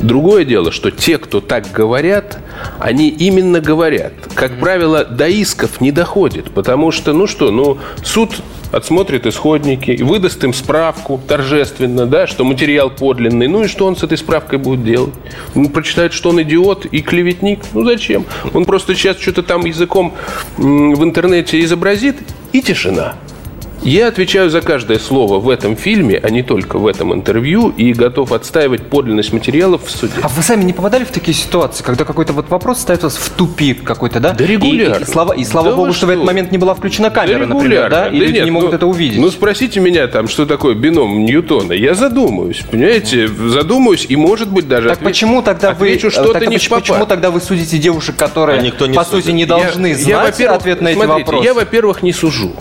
Другое 0.00 0.44
дело, 0.44 0.70
что 0.70 0.90
те, 0.90 1.18
кто 1.18 1.40
так 1.40 1.72
говорят, 1.72 2.38
они 2.78 3.08
именно 3.08 3.60
говорят. 3.60 4.12
Как 4.34 4.58
правило, 4.60 5.04
до 5.04 5.28
исков 5.28 5.80
не 5.80 5.90
доходит, 5.90 6.50
потому 6.52 6.92
что, 6.92 7.12
ну 7.12 7.26
что, 7.26 7.50
ну, 7.50 7.78
суд 8.04 8.40
отсмотрит 8.70 9.26
исходники 9.26 9.90
и 9.90 10.02
выдаст 10.02 10.44
им 10.44 10.54
справку 10.54 11.20
торжественно, 11.26 12.06
да, 12.06 12.26
что 12.26 12.44
материал 12.44 12.90
подлинный. 12.90 13.48
Ну 13.48 13.64
и 13.64 13.66
что 13.66 13.86
он 13.86 13.96
с 13.96 14.02
этой 14.02 14.18
справкой 14.18 14.58
будет 14.58 14.84
делать? 14.84 15.14
Он 15.54 15.68
прочитает, 15.68 16.12
что 16.12 16.30
он 16.30 16.42
идиот 16.42 16.86
и 16.86 17.00
клеветник. 17.00 17.60
Ну 17.72 17.84
зачем? 17.84 18.24
Он 18.52 18.64
просто 18.64 18.94
сейчас 18.94 19.18
что-то 19.18 19.42
там 19.42 19.64
языком 19.64 20.14
в 20.56 21.02
интернете 21.02 21.60
изобразит, 21.60 22.16
и 22.52 22.62
тишина. 22.62 23.14
Я 23.88 24.08
отвечаю 24.08 24.50
за 24.50 24.60
каждое 24.60 24.98
слово 24.98 25.38
в 25.38 25.48
этом 25.48 25.74
фильме, 25.74 26.20
а 26.22 26.28
не 26.28 26.42
только 26.42 26.78
в 26.78 26.86
этом 26.86 27.14
интервью, 27.14 27.70
и 27.70 27.94
готов 27.94 28.32
отстаивать 28.32 28.82
подлинность 28.82 29.32
материалов 29.32 29.86
в 29.86 29.90
суде. 29.90 30.12
А 30.20 30.28
вы 30.28 30.42
сами 30.42 30.62
не 30.62 30.74
попадали 30.74 31.04
в 31.04 31.10
такие 31.10 31.34
ситуации, 31.34 31.82
когда 31.82 32.04
какой-то 32.04 32.34
вот 32.34 32.50
вопрос 32.50 32.80
ставит 32.80 33.02
вас 33.02 33.16
в 33.16 33.30
тупик 33.30 33.84
какой-то, 33.84 34.20
да? 34.20 34.32
Да 34.32 34.44
регулярно. 34.44 35.02
И, 35.02 35.08
и, 35.08 35.10
слава, 35.10 35.32
и 35.32 35.42
слава 35.42 35.70
да 35.70 35.76
богу, 35.76 35.92
что, 35.92 36.00
что 36.00 36.06
в 36.08 36.10
этот 36.10 36.24
момент 36.26 36.52
не 36.52 36.58
была 36.58 36.74
включена 36.74 37.08
камера, 37.08 37.46
да 37.46 37.54
например, 37.54 37.88
да? 37.88 38.08
И 38.08 38.18
да 38.18 38.26
люди 38.26 38.34
нет, 38.34 38.44
не 38.44 38.50
могут 38.50 38.72
ну, 38.72 38.76
это 38.76 38.86
увидеть. 38.86 39.20
Ну, 39.20 39.30
спросите 39.30 39.80
меня 39.80 40.06
там, 40.06 40.28
что 40.28 40.44
такое 40.44 40.74
бином 40.74 41.24
Ньютона. 41.24 41.72
Я 41.72 41.94
задумаюсь, 41.94 42.62
понимаете? 42.70 43.26
Задумаюсь 43.26 44.04
и, 44.06 44.16
может 44.16 44.50
быть, 44.50 44.68
даже 44.68 44.88
Так 44.88 44.98
отвечу, 44.98 45.10
почему 45.10 45.40
тогда 45.40 45.72
вы... 45.72 45.86
Отвечу 45.86 46.10
что-то 46.10 46.44
не 46.44 46.56
почему, 46.56 46.76
почему 46.76 47.06
тогда 47.06 47.30
вы 47.30 47.40
судите 47.40 47.78
девушек, 47.78 48.16
которые, 48.16 48.58
а 48.58 48.62
никто 48.62 48.86
не 48.86 48.94
по 48.94 49.04
судит. 49.04 49.24
сути, 49.24 49.34
не 49.34 49.46
должны 49.46 49.86
я, 49.86 49.96
знать 49.96 50.38
я, 50.40 50.52
ответ 50.52 50.82
на 50.82 50.88
эти 50.88 50.96
смотрите, 50.96 51.24
вопросы? 51.24 51.46
Я, 51.46 51.54
во-первых, 51.54 52.02
не 52.02 52.12
сужу. 52.12 52.52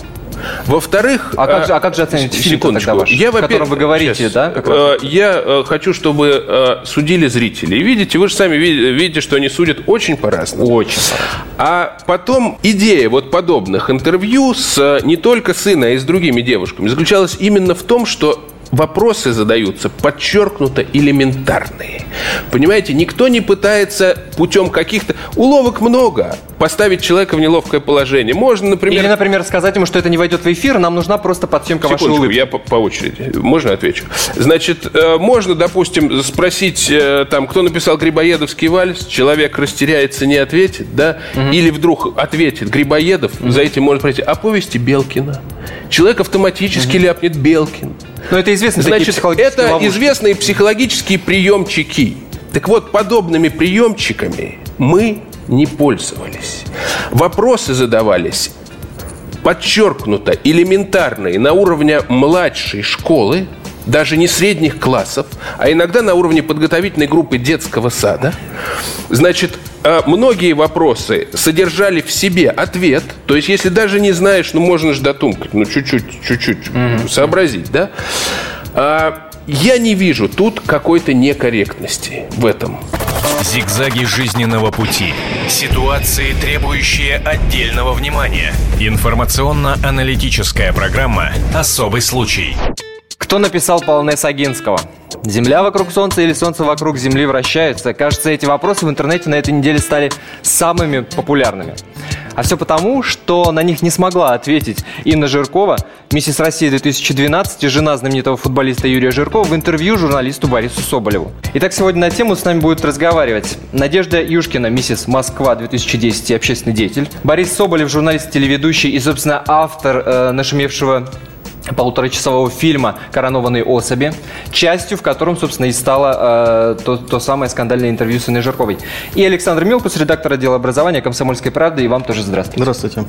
Во-вторых... 0.65 1.33
А 1.37 1.47
как, 1.47 1.67
же, 1.67 1.73
а 1.73 1.79
как 1.79 1.95
же 1.95 2.03
оцените 2.03 2.37
фильм 2.37 2.59
тогда 2.59 2.95
ваш, 2.95 3.09
я, 3.09 3.29
о 3.29 3.31
котором 3.31 3.69
вы 3.69 3.77
говорите, 3.77 4.15
сейчас, 4.15 4.31
да? 4.33 4.49
Как 4.49 4.67
раз? 4.67 5.03
Я 5.03 5.41
э, 5.43 5.63
хочу, 5.65 5.93
чтобы 5.93 6.43
э, 6.47 6.85
судили 6.85 7.27
зрители. 7.27 7.75
И 7.75 7.83
видите, 7.83 8.17
вы 8.17 8.29
же 8.29 8.35
сами 8.35 8.55
видите, 8.55 9.21
что 9.21 9.35
они 9.35 9.49
судят 9.49 9.81
очень 9.87 10.17
по-разному. 10.17 10.71
Очень 10.71 10.99
по-разному. 10.99 11.47
А 11.57 11.97
потом 12.05 12.59
идея 12.63 13.09
вот 13.09 13.31
подобных 13.31 13.89
интервью 13.89 14.53
с 14.53 14.77
э, 14.77 14.99
не 15.05 15.15
только 15.15 15.53
сына, 15.53 15.87
а 15.87 15.89
и 15.89 15.97
с 15.97 16.03
другими 16.03 16.41
девушками 16.41 16.87
заключалась 16.87 17.37
именно 17.39 17.73
в 17.73 17.83
том, 17.83 18.05
что 18.05 18.47
вопросы 18.71 19.31
задаются 19.31 19.89
подчеркнуто 19.89 20.85
элементарные. 20.93 22.05
Понимаете, 22.51 22.93
никто 22.93 23.27
не 23.27 23.41
пытается 23.41 24.17
путем 24.35 24.69
каких-то... 24.69 25.15
Уловок 25.35 25.81
много. 25.81 26.35
Поставить 26.57 27.01
человека 27.01 27.35
в 27.35 27.39
неловкое 27.39 27.79
положение. 27.79 28.33
Можно, 28.33 28.71
например... 28.71 28.99
Или, 28.99 29.07
например, 29.07 29.43
сказать 29.43 29.75
ему, 29.75 29.85
что 29.85 29.99
это 29.99 30.09
не 30.09 30.17
войдет 30.17 30.43
в 30.43 30.51
эфир, 30.51 30.79
нам 30.79 30.95
нужна 30.95 31.17
просто 31.17 31.47
подсъемка 31.47 31.87
вашей 31.87 32.09
улыбки. 32.09 32.35
я 32.35 32.45
по, 32.45 32.57
по 32.57 32.75
очереди. 32.75 33.31
Можно 33.37 33.73
отвечу? 33.73 34.05
Значит, 34.35 34.89
э, 34.93 35.17
можно, 35.17 35.55
допустим, 35.55 36.21
спросить, 36.23 36.89
э, 36.89 37.25
там, 37.29 37.47
кто 37.47 37.61
написал 37.61 37.97
Грибоедовский 37.97 38.67
вальс, 38.67 39.05
человек 39.05 39.57
растеряется, 39.59 40.25
не 40.25 40.37
ответит, 40.37 40.95
да? 40.95 41.19
Угу. 41.35 41.51
Или 41.51 41.69
вдруг 41.69 42.17
ответит 42.17 42.69
Грибоедов, 42.69 43.39
угу. 43.39 43.51
за 43.51 43.61
этим 43.61 43.83
можно 43.83 44.01
пройти. 44.01 44.21
О 44.21 44.35
повести 44.35 44.77
Белкина. 44.77 45.41
Человек 45.89 46.21
автоматически 46.21 46.97
угу. 46.97 47.05
ляпнет 47.05 47.35
Белкин. 47.37 47.93
Но 48.31 48.39
это 48.39 48.53
известно. 48.53 48.83
Значит, 48.83 49.17
это 49.17 49.71
ловушки. 49.71 49.87
известные 49.87 50.35
психологические 50.35 51.19
приемчики. 51.19 52.17
Так 52.53 52.67
вот, 52.67 52.91
подобными 52.91 53.49
приемчиками 53.49 54.59
мы 54.77 55.21
не 55.47 55.65
пользовались. 55.65 56.63
Вопросы 57.11 57.73
задавались 57.73 58.51
подчеркнуто 59.43 60.37
элементарные 60.43 61.39
на 61.39 61.53
уровне 61.53 62.01
младшей 62.09 62.81
школы, 62.81 63.47
даже 63.85 64.17
не 64.17 64.27
средних 64.27 64.79
классов, 64.79 65.27
а 65.57 65.71
иногда 65.71 66.01
на 66.01 66.15
уровне 66.15 66.43
подготовительной 66.43 67.07
группы 67.07 67.37
детского 67.37 67.89
сада. 67.89 68.33
Значит, 69.09 69.57
многие 70.05 70.53
вопросы 70.53 71.27
содержали 71.33 72.01
в 72.01 72.11
себе 72.11 72.49
ответ. 72.49 73.03
То 73.25 73.35
есть, 73.35 73.49
если 73.49 73.69
даже 73.69 73.99
не 73.99 74.11
знаешь, 74.11 74.53
ну, 74.53 74.61
можно 74.61 74.93
же 74.93 75.01
дотумкать, 75.01 75.53
ну, 75.53 75.65
чуть-чуть, 75.65 76.23
чуть-чуть 76.25 76.67
mm-hmm. 76.67 77.09
сообразить, 77.09 77.71
да? 77.71 77.91
А, 78.73 79.29
я 79.47 79.77
не 79.77 79.95
вижу 79.95 80.27
тут 80.27 80.61
какой-то 80.65 81.13
некорректности 81.13 82.25
в 82.31 82.45
этом. 82.45 82.79
Зигзаги 83.41 84.03
жизненного 84.03 84.71
пути. 84.71 85.13
Ситуации, 85.47 86.33
требующие 86.41 87.17
отдельного 87.17 87.93
внимания. 87.93 88.53
Информационно-аналитическая 88.79 90.73
программа 90.73 91.31
«Особый 91.53 92.01
случай». 92.01 92.55
Кто 93.17 93.39
написал 93.39 93.81
полонез 93.81 94.23
Агинского? 94.23 94.79
Земля 95.23 95.63
вокруг 95.63 95.91
Солнца 95.91 96.21
или 96.21 96.33
Солнце 96.33 96.63
вокруг 96.63 96.97
Земли 96.97 97.25
вращается? 97.25 97.93
Кажется, 97.93 98.29
эти 98.29 98.45
вопросы 98.45 98.85
в 98.85 98.89
интернете 98.89 99.29
на 99.29 99.35
этой 99.35 99.53
неделе 99.53 99.79
стали 99.79 100.11
самыми 100.43 100.99
популярными. 100.99 101.75
А 102.35 102.43
все 102.43 102.55
потому, 102.55 103.01
что 103.01 103.51
на 103.51 103.63
них 103.63 103.81
не 103.81 103.89
смогла 103.89 104.33
ответить 104.33 104.85
Инна 105.03 105.27
Жиркова, 105.27 105.77
миссис 106.11 106.39
России 106.39 106.69
2012 106.69 107.63
и 107.63 107.67
жена 107.67 107.97
знаменитого 107.97 108.37
футболиста 108.37 108.87
Юрия 108.87 109.09
Жиркова 109.09 109.43
в 109.43 109.55
интервью 109.55 109.97
журналисту 109.97 110.47
Борису 110.47 110.81
Соболеву. 110.81 111.31
Итак, 111.55 111.73
сегодня 111.73 112.01
на 112.01 112.11
тему 112.11 112.35
с 112.35 112.45
нами 112.45 112.59
будет 112.59 112.85
разговаривать 112.85 113.57
Надежда 113.71 114.23
Юшкина, 114.23 114.67
миссис 114.67 115.07
Москва 115.07 115.55
2010 115.55 116.29
и 116.29 116.35
общественный 116.35 116.75
деятель, 116.75 117.09
Борис 117.23 117.51
Соболев, 117.51 117.89
журналист, 117.89 118.29
телеведущий 118.29 118.91
и, 118.91 118.99
собственно, 118.99 119.43
автор 119.47 120.03
э, 120.05 120.31
нашумевшего 120.31 121.09
полуторачасового 121.75 122.49
фильма 122.49 122.99
«Коронованные 123.11 123.63
особи», 123.63 124.13
частью 124.51 124.97
в 124.97 125.01
котором, 125.01 125.37
собственно, 125.37 125.67
и 125.67 125.71
стало 125.71 126.75
э, 126.77 126.83
то, 126.83 126.97
то 126.97 127.19
самое 127.19 127.49
скандальное 127.49 127.89
интервью 127.89 128.19
с 128.19 128.29
Инной 128.29 128.41
Жирковой. 128.41 128.77
И 129.15 129.23
Александр 129.23 129.65
Милкус, 129.65 129.97
редактор 129.97 130.33
отдела 130.33 130.55
образования 130.55 131.01
«Комсомольской 131.01 131.51
правды», 131.51 131.83
и 131.83 131.87
вам 131.87 132.03
тоже 132.03 132.23
здравствуйте. 132.23 132.61
Здравствуйте. 132.61 133.05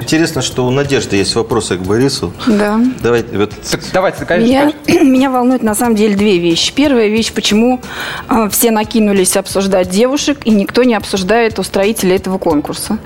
Интересно, 0.00 0.42
что 0.42 0.66
у 0.66 0.70
Надежды 0.70 1.16
есть 1.16 1.34
вопросы 1.34 1.76
к 1.76 1.80
Борису. 1.80 2.32
Да. 2.46 2.80
Давайте, 3.02 3.36
вот... 3.36 3.52
так, 3.70 3.80
давайте, 3.92 4.24
конечно. 4.24 4.72
Меня, 4.86 5.02
меня 5.04 5.30
волнует, 5.30 5.62
на 5.62 5.74
самом 5.74 5.96
деле, 5.96 6.16
две 6.16 6.38
вещи. 6.38 6.72
Первая 6.74 7.08
вещь, 7.08 7.32
почему 7.32 7.80
э, 8.28 8.48
все 8.50 8.70
накинулись 8.70 9.36
обсуждать 9.36 9.88
девушек, 9.88 10.38
и 10.44 10.50
никто 10.50 10.84
не 10.84 10.94
обсуждает 10.94 11.58
устроителя 11.58 12.16
этого 12.16 12.38
конкурса. 12.38 12.98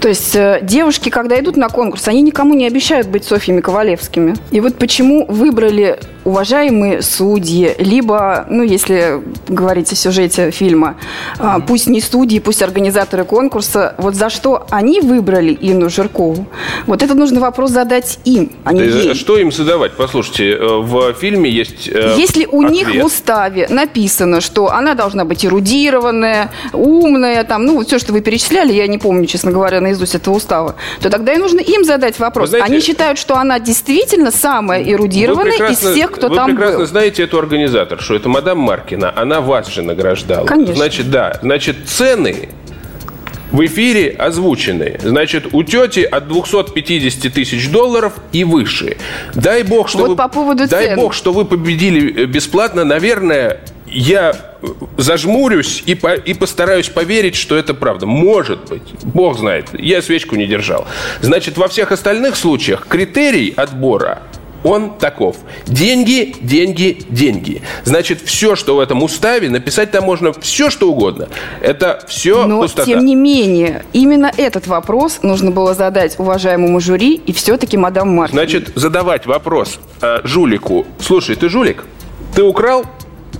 То 0.00 0.08
есть 0.08 0.34
э, 0.34 0.60
девушки, 0.62 1.08
когда 1.08 1.38
идут 1.38 1.56
на 1.56 1.68
конкурс, 1.68 2.08
они 2.08 2.22
никому 2.22 2.54
не 2.54 2.66
обещают 2.66 3.08
быть 3.08 3.24
Софьями 3.24 3.60
Ковалевскими. 3.60 4.34
И 4.50 4.60
вот 4.60 4.76
почему 4.76 5.26
выбрали 5.26 5.98
уважаемые 6.24 7.00
судьи, 7.00 7.74
либо, 7.78 8.46
ну, 8.50 8.62
если 8.62 9.22
говорить 9.48 9.90
о 9.92 9.96
сюжете 9.96 10.50
фильма, 10.50 10.96
а, 11.38 11.58
пусть 11.60 11.86
не 11.86 12.00
судьи, 12.02 12.38
пусть 12.38 12.60
организаторы 12.62 13.24
конкурса, 13.24 13.94
вот 13.98 14.14
за 14.14 14.28
что 14.28 14.66
они 14.70 15.00
выбрали 15.00 15.56
Инну 15.58 15.88
Жиркову, 15.88 16.46
вот 16.86 17.02
это 17.02 17.14
нужно 17.14 17.40
вопрос 17.40 17.70
задать 17.70 18.18
им, 18.26 18.52
а 18.64 18.72
не 18.74 18.80
ей. 18.82 19.14
Что 19.14 19.38
им 19.38 19.50
задавать? 19.52 19.92
Послушайте, 19.96 20.50
э, 20.52 20.66
в 20.82 21.14
фильме 21.14 21.48
есть 21.50 21.88
э, 21.88 22.14
Если 22.18 22.44
у 22.46 22.62
них 22.62 22.88
в 22.94 23.04
уставе 23.06 23.66
написано, 23.70 24.40
что 24.42 24.70
она 24.70 24.94
должна 24.94 25.24
быть 25.24 25.46
эрудированная, 25.46 26.50
умная, 26.74 27.44
там, 27.44 27.64
ну, 27.64 27.82
все, 27.84 27.98
что 27.98 28.12
вы 28.12 28.20
перечисляли, 28.20 28.72
я 28.74 28.86
не 28.86 28.98
помню, 28.98 29.24
честно 29.26 29.50
говоря, 29.50 29.80
наизусть 29.80 30.14
этого 30.14 30.34
устава, 30.34 30.74
то 31.00 31.08
тогда 31.10 31.32
и 31.32 31.38
нужно 31.38 31.60
им 31.60 31.84
задать 31.84 32.18
вопрос. 32.18 32.50
Вы 32.50 32.58
знаете- 32.58 32.72
Они 32.72 32.80
считают, 32.82 33.18
что 33.18 33.36
она 33.38 33.58
действительно 33.58 34.30
самая 34.38 34.82
эрудированная 34.82 35.58
Вы 35.58 35.72
из 35.72 35.78
всех, 35.78 36.12
кто 36.12 36.28
вы 36.28 36.36
там 36.36 36.50
прекрасно 36.50 36.78
был. 36.78 36.86
знаете 36.86 37.22
эту 37.24 37.38
организатор, 37.38 38.00
что 38.00 38.14
это 38.14 38.28
мадам 38.28 38.58
Маркина, 38.58 39.12
она 39.14 39.40
вас 39.40 39.68
же 39.68 39.82
награждала. 39.82 40.46
Конечно. 40.46 40.74
Значит, 40.74 41.10
да, 41.10 41.38
значит, 41.42 41.76
цены 41.86 42.48
в 43.50 43.64
эфире 43.66 44.10
озвучены. 44.10 44.98
Значит, 45.02 45.48
у 45.52 45.62
тети 45.62 46.00
от 46.00 46.28
250 46.28 47.32
тысяч 47.32 47.70
долларов 47.70 48.14
и 48.32 48.44
выше. 48.44 48.96
Дай 49.34 49.62
бог, 49.62 49.88
что 49.88 49.98
Вот 50.00 50.08
вы, 50.10 50.16
по 50.16 50.28
поводу 50.28 50.66
дай 50.68 50.86
цен. 50.88 50.96
бог, 50.96 51.14
что 51.14 51.32
вы 51.32 51.44
победили 51.44 52.22
э, 52.22 52.26
бесплатно. 52.26 52.84
Наверное, 52.84 53.60
я 53.86 54.32
э, 54.62 54.66
зажмурюсь 54.98 55.82
и, 55.86 55.94
по- 55.94 56.14
и 56.14 56.34
постараюсь 56.34 56.88
поверить, 56.88 57.36
что 57.36 57.56
это 57.56 57.72
правда. 57.74 58.04
Может 58.06 58.68
быть. 58.68 58.82
Бог 59.02 59.38
знает. 59.38 59.68
Я 59.72 60.02
свечку 60.02 60.36
не 60.36 60.46
держал. 60.46 60.86
Значит, 61.22 61.56
во 61.56 61.68
всех 61.68 61.90
остальных 61.92 62.36
случаях 62.36 62.86
критерий 62.86 63.52
отбора 63.56 64.22
он 64.64 64.98
таков. 64.98 65.36
Деньги, 65.66 66.34
деньги, 66.40 67.02
деньги. 67.08 67.62
Значит, 67.84 68.20
все, 68.20 68.56
что 68.56 68.76
в 68.76 68.80
этом 68.80 69.02
уставе, 69.02 69.48
написать 69.50 69.90
там 69.90 70.04
можно 70.04 70.32
все, 70.32 70.70
что 70.70 70.90
угодно. 70.90 71.28
Это 71.60 72.04
все 72.08 72.46
Но, 72.46 72.62
пустота. 72.62 72.84
тем 72.86 73.04
не 73.04 73.14
менее, 73.14 73.84
именно 73.92 74.30
этот 74.36 74.66
вопрос 74.66 75.20
нужно 75.22 75.50
было 75.50 75.74
задать 75.74 76.18
уважаемому 76.18 76.80
жюри 76.80 77.14
и 77.14 77.32
все-таки 77.32 77.76
мадам 77.76 78.14
Маркин. 78.14 78.34
Значит, 78.36 78.72
задавать 78.74 79.26
вопрос 79.26 79.78
э, 80.00 80.20
жулику. 80.24 80.86
Слушай, 81.00 81.36
ты 81.36 81.48
жулик? 81.48 81.84
Ты 82.34 82.42
украл? 82.42 82.84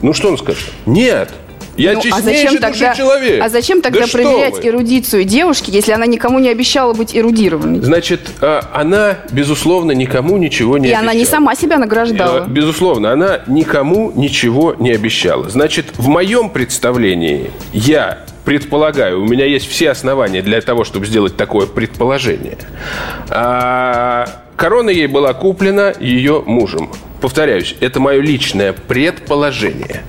Ну, 0.03 0.13
что 0.13 0.29
он 0.29 0.39
скажет? 0.39 0.71
Нет. 0.87 1.31
Я 1.79 1.93
Ну, 1.95 2.03
а 2.13 2.21
зачем 2.21 2.59
тогда, 2.59 2.95
человек. 2.95 3.43
а 3.43 3.49
зачем 3.49 3.81
тогда 3.81 4.01
Да 4.01 4.07
проверять 4.13 4.67
эрудицию 4.67 5.25
девушки, 5.25 5.71
если 5.71 5.93
она 5.93 6.07
никому 6.07 6.41
не 6.41 6.49
обещала 6.49 6.93
быть 6.93 7.17
эрудированной? 7.17 7.81
Значит, 7.81 8.21
э, 8.41 8.61
она, 8.73 9.19
безусловно, 9.31 9.93
никому 9.93 10.37
ничего 10.39 10.77
не 10.77 10.89
И 10.89 10.93
она 10.93 11.15
не 11.15 11.21
обещала. 11.21 11.37
сама 11.37 11.55
себя 11.55 11.79
награждала. 11.79 12.45
Э, 12.47 12.49
Безусловно, 12.49 13.13
она 13.13 13.41
никому 13.47 14.13
ничего 14.15 14.75
не 14.79 14.91
обещала. 14.91 15.49
Значит, 15.49 15.87
в 15.97 16.09
моем 16.09 16.51
представлении 16.51 17.51
я 17.73 18.25
предполагаю, 18.45 19.23
у 19.23 19.27
меня 19.27 19.45
есть 19.45 19.69
все 19.71 19.91
основания 19.91 20.43
для 20.43 20.61
того, 20.61 20.83
чтобы 20.85 21.07
сделать 21.07 21.37
такое 21.37 21.67
предположение. 21.67 22.59
А, 23.31 24.27
корона 24.57 24.91
ей 24.91 25.07
была 25.07 25.33
куплена 25.35 25.93
ее 26.01 26.43
мужем. 26.45 26.91
Повторяюсь, 27.21 27.77
это 27.81 28.01
мое 28.01 28.21
личное 28.21 28.73
предположение. 28.73 30.03